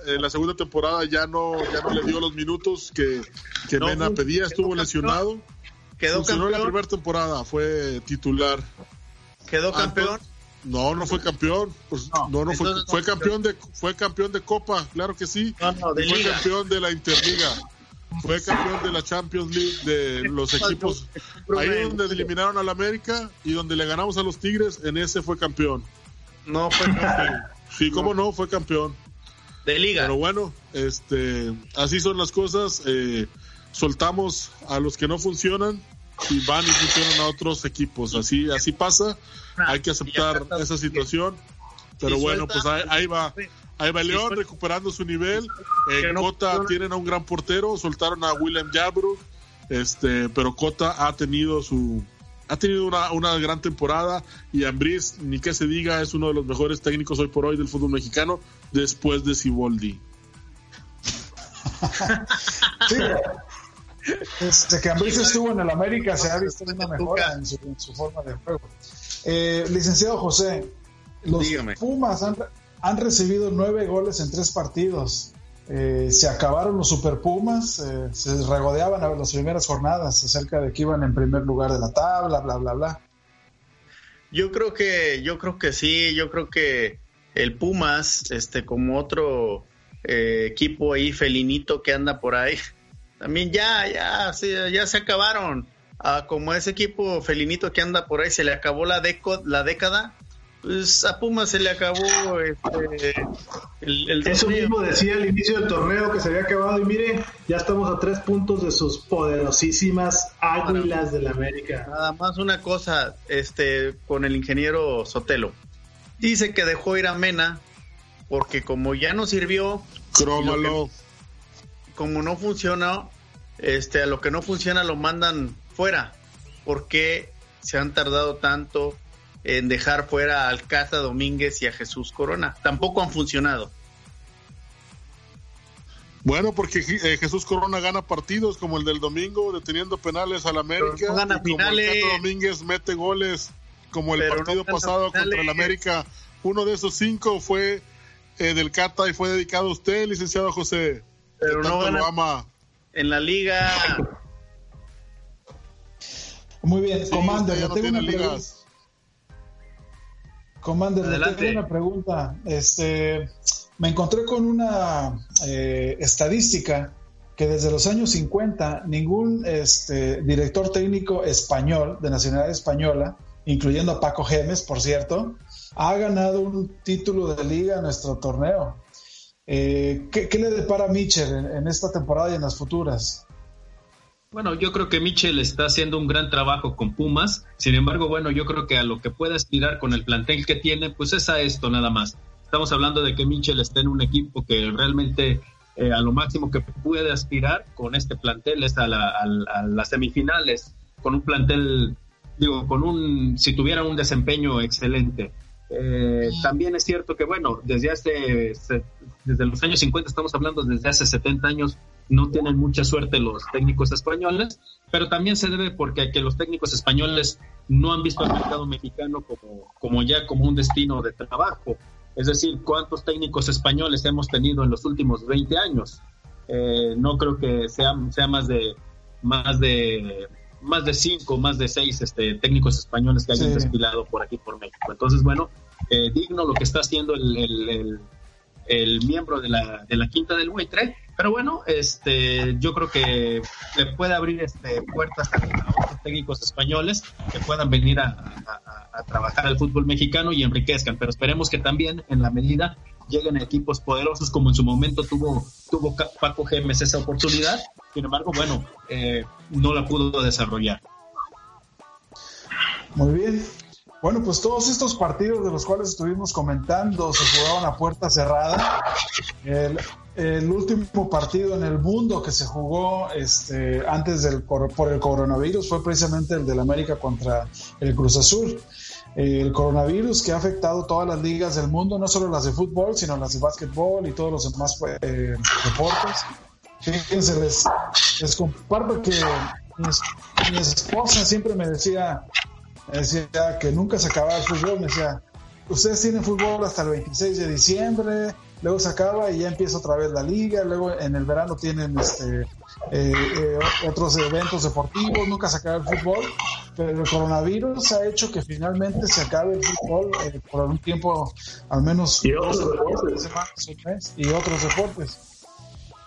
en 0.07 0.23
la 0.23 0.31
segunda 0.31 0.55
temporada 0.55 1.05
ya 1.05 1.27
no, 1.27 1.63
ya 1.71 1.83
no 1.83 1.91
le 1.91 2.03
dio 2.03 2.19
los 2.19 2.35
minutos 2.35 2.91
que, 2.95 3.21
que 3.69 3.79
Mena 3.79 4.11
pedía, 4.11 4.47
estuvo 4.47 4.75
lesionado. 4.75 5.39
Quedó 5.99 6.17
funcionó 6.17 6.45
campeón. 6.45 6.55
en 6.55 6.61
la 6.61 6.67
primera 6.67 6.89
temporada, 6.89 7.45
fue 7.45 8.01
titular. 8.07 8.63
¿Quedó 9.47 9.73
campeón? 9.73 10.19
No, 10.65 10.95
no 10.95 11.07
fue 11.07 11.21
campeón. 11.21 11.73
Pues, 11.89 12.11
no, 12.31 12.45
no, 12.45 12.53
fue, 12.53 12.71
fue 12.87 13.05
campeón 13.05 13.43
de 13.43 13.55
fue 13.73 13.95
campeón 13.95 14.33
de 14.33 14.41
Copa, 14.41 14.87
claro 14.93 15.15
que 15.15 15.27
sí. 15.27 15.55
fue 15.59 16.23
campeón 16.23 16.69
de 16.69 16.81
la 16.81 16.91
Interliga. 16.91 17.49
Fue 18.23 18.41
campeón 18.43 18.83
de 18.83 18.93
la 18.93 19.03
Champions 19.03 19.55
League 19.55 19.77
de 19.85 20.29
los 20.29 20.55
equipos. 20.55 21.07
Ahí 21.59 21.69
donde 21.83 22.05
eliminaron 22.07 22.57
al 22.59 22.69
América 22.69 23.31
y 23.45 23.53
donde 23.53 23.77
le 23.77 23.87
ganamos 23.87 24.17
a 24.17 24.23
los 24.23 24.39
Tigres, 24.39 24.81
en 24.85 24.97
ese 24.97 25.23
fue 25.23 25.37
campeón. 25.37 25.83
No 26.47 26.71
fue 26.71 26.87
campeón. 26.87 27.43
Sí, 27.77 27.91
cómo 27.91 28.15
no, 28.15 28.33
fue 28.33 28.49
campeón. 28.49 28.95
De 29.67 29.79
liga. 29.79 30.03
Pero 30.03 30.17
bueno, 30.17 30.53
este, 30.73 31.53
así 31.75 31.99
son 31.99 32.17
las 32.17 32.31
cosas. 32.31 32.83
Eh, 32.87 33.27
soltamos 33.73 34.51
a 34.69 34.79
los 34.79 34.97
que 34.97 35.09
no 35.09 35.19
funcionan 35.19 35.83
y 36.31 36.45
van 36.47 36.65
y 36.65 36.71
funcionan 36.71 37.21
a 37.21 37.27
otros 37.29 37.65
equipos. 37.65 38.15
Así, 38.15 38.51
así 38.51 38.73
pasa. 38.73 39.19
Hay 39.57 39.81
que 39.81 39.91
aceptar 39.91 40.47
esa 40.61 40.77
situación. 40.77 41.37
Pero 42.01 42.19
bueno, 42.19 42.47
pues 42.47 42.65
ahí, 42.67 43.07
va. 43.07 43.35
Ahí 43.79 43.93
va 43.93 44.03
León 44.03 44.37
recuperando 44.37 44.91
su 44.91 45.05
nivel. 45.05 45.47
En 45.91 46.15
Cota 46.15 46.65
tienen 46.67 46.93
a 46.93 46.97
un 46.97 47.05
gran 47.05 47.25
portero, 47.25 47.77
soltaron 47.77 48.23
a 48.25 48.33
William 48.35 48.71
Jabru, 48.73 49.19
este, 49.69 50.29
pero 50.29 50.55
Cota 50.55 51.07
ha 51.07 51.15
tenido 51.15 51.63
su 51.63 52.05
ha 52.47 52.59
tenido 52.59 52.87
una, 52.87 53.11
una 53.13 53.39
gran 53.39 53.63
temporada 53.63 54.23
y 54.53 54.65
Ambriz, 54.65 55.19
ni 55.21 55.41
que 55.41 55.55
se 55.55 55.67
diga, 55.67 56.03
es 56.03 56.13
uno 56.13 56.29
de 56.29 56.35
los 56.35 56.45
mejores 56.45 56.83
técnicos 56.83 57.19
hoy 57.19 57.29
por 57.29 57.47
hoy 57.47 57.57
del 57.57 57.69
fútbol 57.69 57.91
mexicano 57.91 58.39
después 58.71 59.25
de 59.25 59.35
Siboldi. 59.35 59.99
sí. 62.89 62.97
Desde 64.41 64.81
que 64.81 64.91
Ambriz 64.91 65.17
estuvo 65.17 65.51
en 65.51 65.61
el 65.61 65.71
América 65.71 66.17
se 66.17 66.31
ha 66.31 66.39
visto 66.39 66.65
una 66.65 66.87
mejora 66.87 67.33
en 67.33 67.47
su, 67.47 67.59
forma 67.95 68.23
de 68.23 68.35
juego. 68.35 68.61
Eh, 69.25 69.65
licenciado 69.71 70.19
José, 70.19 70.71
los 71.25 71.47
Pumas 71.79 72.23
han, 72.23 72.37
han, 72.81 72.97
recibido 72.99 73.51
nueve 73.51 73.87
goles 73.87 74.21
en 74.21 74.31
tres 74.31 74.53
partidos. 74.53 75.33
Eh, 75.69 76.09
se 76.11 76.29
acabaron 76.29 76.77
los 76.77 76.89
Super 76.89 77.21
Pumas, 77.21 77.79
eh, 77.79 78.11
se 78.13 78.35
regodeaban 78.47 79.03
a 79.03 79.09
las 79.09 79.33
primeras 79.33 79.67
jornadas 79.67 80.23
acerca 80.23 80.61
de 80.61 80.73
que 80.73 80.83
iban 80.83 81.03
en 81.03 81.15
primer 81.15 81.43
lugar 81.43 81.73
de 81.73 81.79
la 81.79 81.91
tabla, 81.91 82.41
bla, 82.41 82.57
bla, 82.59 82.73
bla. 82.75 83.01
Yo 84.31 84.53
creo 84.53 84.75
que, 84.75 85.23
yo 85.23 85.39
creo 85.39 85.59
que 85.59 85.73
sí, 85.73 86.15
yo 86.15 86.31
creo 86.31 86.51
que 86.51 86.99
el 87.35 87.57
Pumas, 87.57 88.31
este, 88.31 88.67
como 88.67 88.99
otro 88.99 89.65
eh, 90.03 90.49
equipo 90.51 90.93
ahí 90.93 91.13
felinito 91.13 91.83
que 91.83 91.95
anda 91.95 92.21
por 92.21 92.35
ahí, 92.35 92.59
también 93.19 93.51
ya, 93.51 93.89
ya, 93.89 94.33
ya 94.71 94.87
se 94.87 94.97
acabaron. 94.99 95.67
Ah, 95.99 96.27
como 96.27 96.53
ese 96.55 96.71
equipo 96.71 97.23
felinito 97.23 97.73
que 97.73 97.81
anda 97.81 98.07
por 98.07 98.21
ahí 98.21 98.31
se 98.31 98.45
le 98.45 98.53
acabó 98.53 98.85
la, 98.85 99.03
la 99.45 99.63
década, 99.63 100.15
pues 100.65 101.05
a 101.05 101.21
Puma 101.21 101.47
se 101.47 101.59
le 101.59 101.69
acabó 101.69 102.41
este, 102.41 103.15
el, 103.83 104.27
Eso 104.27 104.49
mismo 104.49 104.81
decía 104.81 105.15
al 105.15 105.27
inicio 105.27 105.61
del 105.61 105.69
torneo 105.69 106.11
que 106.11 106.21
se 106.21 106.29
había 106.29 106.41
acabado 106.41 106.81
y 106.81 106.87
mire, 106.87 107.23
ya 107.47 107.59
estamos 107.59 107.95
a 107.95 107.99
tres 107.99 108.19
puntos 108.21 108.65
de 108.65 108.71
sus 108.71 108.99
poderosísimas 108.99 110.33
águilas 110.41 111.13
del 111.13 111.27
América. 111.27 111.87
Nada 111.89 112.13
más 112.13 112.39
una 112.39 112.63
cosa, 112.63 113.15
este, 113.29 113.95
con 114.07 114.25
el 114.25 114.35
ingeniero 114.35 115.05
Sotelo. 115.05 115.53
Dice 116.19 116.55
que 116.55 116.65
dejó 116.65 116.97
ir 116.97 117.09
a 117.09 117.15
Mena 117.15 117.61
porque 118.31 118.63
como 118.63 118.95
ya 118.95 119.13
no 119.13 119.27
sirvió, 119.27 119.83
como 121.95 122.23
no 122.23 122.37
funcionó, 122.37 123.11
este, 123.59 124.03
a 124.03 124.07
lo 124.07 124.23
que 124.23 124.31
no 124.31 124.41
funciona 124.41 124.83
lo 124.83 124.97
mandan 124.97 125.55
fuera. 125.75 126.13
¿Por 126.65 126.89
qué 126.89 127.33
se 127.61 127.79
han 127.79 127.95
tardado 127.95 128.37
tanto 128.37 128.97
en 129.45 129.69
dejar 129.69 130.09
fuera 130.09 130.49
al 130.49 130.63
Cata 130.63 130.99
Domínguez 130.99 131.61
y 131.63 131.67
a 131.67 131.73
Jesús 131.73 132.13
Corona. 132.13 132.57
Tampoco 132.63 133.03
han 133.03 133.11
funcionado. 133.11 133.71
Bueno, 136.25 136.55
porque 136.55 136.79
eh, 136.79 137.19
Jesús 137.19 137.45
Corona 137.45 137.81
gana 137.81 138.01
partidos 138.01 138.57
como 138.57 138.79
el 138.79 138.85
del 138.85 138.99
domingo, 138.99 139.53
deteniendo 139.53 139.99
penales 139.99 140.47
al 140.47 140.57
América. 140.57 141.13
gana 141.13 141.43
y 141.45 141.53
como 141.53 141.69
el 141.69 141.87
Cata 141.87 142.17
Domínguez 142.17 142.63
mete 142.63 142.95
goles 142.95 143.51
como 143.91 144.15
el 144.15 144.27
partido 144.29 144.65
pasado 144.65 145.13
contra 145.13 145.41
el 145.41 145.49
América. 145.51 146.07
Uno 146.43 146.65
de 146.65 146.73
esos 146.73 146.95
cinco 146.95 147.41
fue 147.41 147.83
eh, 148.39 148.55
del 148.55 148.71
Cata 148.71 149.09
y 149.09 149.13
fue 149.13 149.29
dedicado 149.29 149.69
a 149.69 149.73
usted, 149.73 150.09
licenciado 150.09 150.51
José. 150.51 151.03
Pero 151.39 151.63
no 151.63 151.81
gana 151.81 152.47
en 152.95 153.11
la 153.11 153.21
liga. 153.21 153.71
Muy 156.65 156.81
bien, 156.81 157.09
Comando, 157.11 157.55
ya 157.55 157.69
tengo 157.69 157.89
una 157.89 158.01
pregunta. 158.01 158.41
Commander, 160.61 161.07
le 161.07 161.33
tengo 161.35 161.61
una 161.61 161.69
pregunta. 161.69 162.37
Este, 162.47 163.29
me 163.79 163.89
encontré 163.89 164.25
con 164.25 164.47
una 164.47 165.19
eh, 165.47 165.97
estadística 166.01 166.95
que 167.37 167.47
desde 167.47 167.71
los 167.71 167.87
años 167.87 168.11
50 168.11 168.85
ningún 168.87 169.45
este, 169.45 170.23
director 170.23 170.71
técnico 170.71 171.23
español 171.23 171.99
de 172.01 172.09
nacionalidad 172.09 172.51
española, 172.51 173.17
incluyendo 173.45 173.93
a 173.93 174.01
Paco 174.01 174.25
Gemes, 174.25 174.63
por 174.63 174.81
cierto, 174.81 175.35
ha 175.75 175.95
ganado 175.97 176.41
un 176.41 176.77
título 176.83 177.35
de 177.35 177.45
liga 177.45 177.77
en 177.77 177.83
nuestro 177.83 178.17
torneo. 178.17 178.77
Eh, 179.47 180.09
¿qué, 180.11 180.39
le 180.39 180.51
depara 180.51 180.87
a 180.87 180.89
Mitchell 180.89 181.29
en, 181.29 181.69
esta 181.69 181.93
temporada 181.93 182.31
y 182.31 182.37
en 182.37 182.41
las 182.41 182.57
futuras? 182.57 183.27
Bueno, 184.35 184.55
yo 184.55 184.73
creo 184.73 184.89
que 184.89 184.99
Michel 184.99 185.39
está 185.39 185.67
haciendo 185.67 185.97
un 185.97 186.09
gran 186.09 186.29
trabajo 186.29 186.75
con 186.75 186.97
Pumas. 186.97 187.47
Sin 187.57 187.77
embargo, 187.77 188.09
bueno, 188.09 188.33
yo 188.33 188.45
creo 188.47 188.67
que 188.67 188.77
a 188.77 188.83
lo 188.83 189.01
que 189.01 189.11
puede 189.11 189.37
aspirar 189.37 189.79
con 189.79 189.93
el 189.93 190.05
plantel 190.05 190.45
que 190.45 190.57
tiene, 190.57 190.91
pues 190.91 191.13
es 191.13 191.29
a 191.29 191.41
esto 191.41 191.71
nada 191.71 191.89
más. 191.89 192.19
Estamos 192.43 192.73
hablando 192.73 193.05
de 193.05 193.15
que 193.15 193.27
Michel 193.27 193.61
está 193.61 193.79
en 193.79 193.87
un 193.87 194.03
equipo 194.03 194.45
que 194.45 194.73
realmente 194.73 195.41
eh, 195.77 195.93
a 195.93 196.01
lo 196.01 196.11
máximo 196.11 196.51
que 196.51 196.61
puede 196.61 197.13
aspirar 197.13 197.65
con 197.77 197.95
este 197.95 198.17
plantel 198.17 198.65
es 198.65 198.77
a, 198.77 198.89
las 198.89 199.89
semifinales, 199.89 200.75
con 201.01 201.15
un 201.15 201.21
plantel, 201.21 201.95
digo, 202.37 202.67
con 202.67 202.83
un, 202.83 203.39
si 203.39 203.55
tuviera 203.55 203.85
un 203.85 203.95
desempeño 203.95 204.61
excelente. 204.61 205.31
Eh, 205.71 206.29
también 206.43 206.75
es 206.75 206.83
cierto 206.83 207.15
que, 207.15 207.23
bueno, 207.23 207.61
desde 207.63 207.93
hace, 207.93 208.53
desde 209.25 209.47
los 209.47 209.63
años 209.63 209.79
50, 209.79 210.09
estamos 210.09 210.35
hablando 210.35 210.65
desde 210.65 210.89
hace 210.89 211.07
70 211.07 211.47
años, 211.47 211.79
no 212.09 212.31
tienen 212.31 212.57
mucha 212.57 212.85
suerte 212.85 213.19
los 213.19 213.45
técnicos 213.53 213.93
españoles, 213.93 214.61
pero 214.91 215.09
también 215.09 215.37
se 215.37 215.49
debe 215.49 215.71
porque 215.71 216.11
que 216.11 216.21
los 216.21 216.37
técnicos 216.37 216.73
españoles 216.73 217.41
no 217.69 217.93
han 217.93 218.03
visto 218.03 218.25
al 218.25 218.33
mercado 218.33 218.67
mexicano 218.67 219.23
como, 219.23 219.73
como 219.81 220.03
ya 220.03 220.27
como 220.27 220.45
un 220.45 220.55
destino 220.55 221.03
de 221.03 221.13
trabajo. 221.13 221.77
Es 222.17 222.27
decir, 222.27 222.61
¿cuántos 222.63 223.05
técnicos 223.05 223.49
españoles 223.49 224.05
hemos 224.05 224.29
tenido 224.29 224.63
en 224.63 224.71
los 224.71 224.85
últimos 224.85 225.27
20 225.27 225.59
años? 225.59 226.01
Eh, 226.49 226.95
no 226.97 227.17
creo 227.17 227.39
que 227.39 227.69
sea, 227.69 227.95
sea 228.11 228.29
más 228.29 228.47
de 228.47 228.75
más 229.23 229.59
de 229.59 230.29
más 230.61 230.85
de 230.85 230.95
cinco, 230.95 231.37
más 231.37 231.59
de 231.59 231.69
seis 231.69 232.01
este, 232.01 232.35
técnicos 232.35 232.79
españoles 232.79 233.27
que 233.27 233.33
hayan 233.33 233.53
desfilado 233.55 234.05
por 234.07 234.23
aquí 234.23 234.39
por 234.39 234.59
México. 234.59 234.91
Entonces, 234.91 235.23
bueno, 235.23 235.51
eh, 235.91 236.11
digno 236.13 236.47
lo 236.47 236.55
que 236.55 236.65
está 236.65 236.81
haciendo 236.81 237.15
el, 237.15 237.37
el, 237.37 237.69
el, 237.69 238.01
miembro 239.07 239.41
de 239.41 239.49
la, 239.49 239.85
de 239.89 239.97
la 239.97 240.09
quinta 240.09 240.35
del 240.37 240.51
Buitre 240.51 240.97
pero 241.17 241.31
bueno, 241.31 241.63
este, 241.67 242.57
yo 242.59 242.75
creo 242.75 242.91
que 242.91 243.41
le 243.77 243.87
puede 243.97 244.15
abrir 244.15 244.43
este, 244.43 244.83
puertas 244.83 245.31
a, 245.33 245.39
otros 245.81 246.03
técnicos 246.03 246.43
españoles 246.43 247.03
que 247.31 247.39
puedan 247.41 247.71
venir 247.71 248.01
a, 248.01 248.17
trabajar 249.07 249.47
al 249.47 249.59
fútbol 249.59 249.87
mexicano 249.87 250.33
y 250.33 250.43
enriquezcan. 250.43 250.97
Pero 250.99 251.11
esperemos 251.11 251.51
que 251.51 251.59
también, 251.59 252.03
en 252.09 252.21
la 252.21 252.31
medida, 252.31 252.77
lleguen 253.09 253.37
equipos 253.37 253.81
poderosos 253.81 254.31
como 254.31 254.51
en 254.51 254.55
su 254.55 254.65
momento 254.65 255.05
tuvo, 255.05 255.47
tuvo 255.71 255.95
Paco 256.21 256.45
Gemes 256.45 256.83
esa 256.83 256.99
oportunidad. 256.99 257.61
Sin 257.93 258.05
embargo, 258.05 258.33
bueno, 258.35 258.65
eh, 258.89 259.25
no 259.51 259.73
la 259.73 259.87
pudo 259.87 260.21
desarrollar. 260.21 260.81
Muy 262.97 263.15
bien. 263.15 263.45
Bueno, 264.05 264.23
pues 264.23 264.43
todos 264.43 264.69
estos 264.69 264.97
partidos 264.97 265.43
de 265.47 265.51
los 265.51 265.65
cuales 265.65 265.89
estuvimos 265.89 266.31
comentando 266.31 267.11
se 267.15 267.25
jugaban 267.39 267.65
a 267.65 267.75
puerta 267.75 268.11
cerrada. 268.11 268.83
El, 269.47 270.51
último 270.51 271.09
partido 271.09 271.55
en 271.55 271.65
el 271.65 271.79
mundo 271.79 272.23
que 272.23 272.31
se 272.31 272.45
jugó 272.45 273.11
este, 273.13 273.83
antes 273.89 274.23
del 274.25 274.43
por 274.43 274.93
el 274.93 275.01
coronavirus 275.01 275.71
fue 275.71 275.83
precisamente 275.83 276.35
el 276.35 276.45
del 276.45 276.61
América 276.61 276.97
contra 276.97 277.49
el 277.81 277.95
Cruz 277.95 278.19
Azul. 278.19 278.61
El 279.17 279.55
coronavirus 279.55 280.23
que 280.23 280.33
ha 280.33 280.37
afectado 280.37 280.85
todas 280.85 281.09
las 281.09 281.23
ligas 281.23 281.57
del 281.57 281.69
mundo, 281.69 281.99
no 281.99 282.07
solo 282.07 282.29
las 282.29 282.45
de 282.45 282.53
fútbol, 282.53 282.95
sino 282.99 283.17
las 283.17 283.33
de 283.33 283.39
básquetbol 283.39 284.07
y 284.07 284.13
todos 284.13 284.31
los 284.31 284.53
demás 284.53 284.79
eh, 285.01 285.35
deportes. 285.65 286.27
Fíjense, 286.83 287.41
les, 287.41 288.37
comparto 288.37 289.01
que 289.01 289.13
mi, 289.79 290.59
esposa 290.59 291.25
siempre 291.25 291.55
me 291.55 291.67
decía, 291.67 292.23
decía 292.93 293.59
que 293.61 293.73
nunca 293.73 293.99
se 293.99 294.09
acababa 294.09 294.37
el 294.37 294.45
fútbol, 294.45 294.81
me 294.81 294.87
decía, 294.87 295.23
ustedes 295.69 296.01
tienen 296.03 296.25
fútbol 296.25 296.65
hasta 296.65 296.83
el 296.83 296.91
26 296.91 297.39
de 297.39 297.49
diciembre, 297.49 298.35
luego 298.63 298.79
se 298.79 298.89
acaba 298.89 299.31
y 299.31 299.41
ya 299.41 299.49
empieza 299.49 299.79
otra 299.79 299.97
vez 299.97 300.11
la 300.11 300.23
liga, 300.23 300.65
luego 300.65 300.99
en 300.99 301.17
el 301.17 301.25
verano 301.25 301.57
tienen 301.57 301.99
este 301.99 302.43
eh, 302.91 303.13
eh, 303.13 303.59
otros 303.89 304.17
eventos 304.17 304.63
deportivos, 304.63 305.29
nunca 305.29 305.49
se 305.49 305.59
acaba 305.59 305.77
el 305.77 305.85
fútbol, 305.85 306.25
pero 306.77 306.91
el 307.03 307.09
coronavirus 307.09 307.93
ha 307.93 308.07
hecho 308.07 308.31
que 308.31 308.43
finalmente 308.43 309.07
se 309.07 309.23
acabe 309.23 309.55
el 309.55 309.65
fútbol 309.65 310.11
eh, 310.25 310.41
por 310.51 310.67
un 310.67 310.79
tiempo, 310.79 311.33
al 311.69 311.83
menos 311.83 312.25
y 312.25 312.35
otros 312.35 312.59
deportes. 313.23 314.15
y 314.17 314.29
otros 314.29 314.63
deportes. 314.63 315.34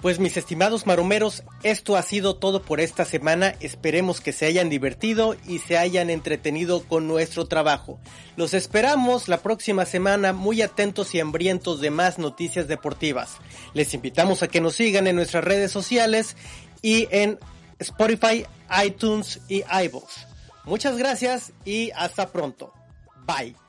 Pues 0.02 0.20
mis 0.20 0.38
estimados 0.38 0.86
maromeros, 0.86 1.44
esto 1.64 1.96
ha 1.96 2.04
sido 2.04 2.36
todo 2.36 2.62
por 2.62 2.80
esta 2.80 3.04
semana. 3.04 3.56
Esperemos 3.60 4.22
que 4.22 4.32
se 4.32 4.46
hayan 4.46 4.70
divertido 4.70 5.36
y 5.48 5.58
se 5.60 5.78
hayan 5.78 6.12
entretenido 6.12 6.84
con 6.84 7.08
nuestro 7.08 7.48
trabajo. 7.48 8.00
Los 8.36 8.54
esperamos 8.54 9.28
la 9.28 9.42
próxima 9.42 9.86
semana 9.86 10.34
muy 10.34 10.62
atentos 10.62 11.16
y 11.16 11.20
hambrientos 11.20 11.82
de 11.82 11.90
más 11.90 12.20
noticias 12.20 12.68
deportivas. 12.68 13.38
Les 13.74 13.94
invitamos 13.96 14.44
a 14.44 14.48
que 14.48 14.62
nos 14.62 14.76
sigan 14.76 15.08
en 15.08 15.16
nuestras 15.16 15.44
redes 15.44 15.72
sociales 15.72 16.38
y 16.84 17.08
en 17.10 17.40
Spotify, 17.80 18.46
iTunes 18.86 19.42
y 19.50 19.64
iVoox. 19.64 20.28
Muchas 20.66 20.98
gracias 20.98 21.54
y 21.66 21.90
hasta 21.96 22.32
pronto. 22.32 22.72
Bye. 23.26 23.67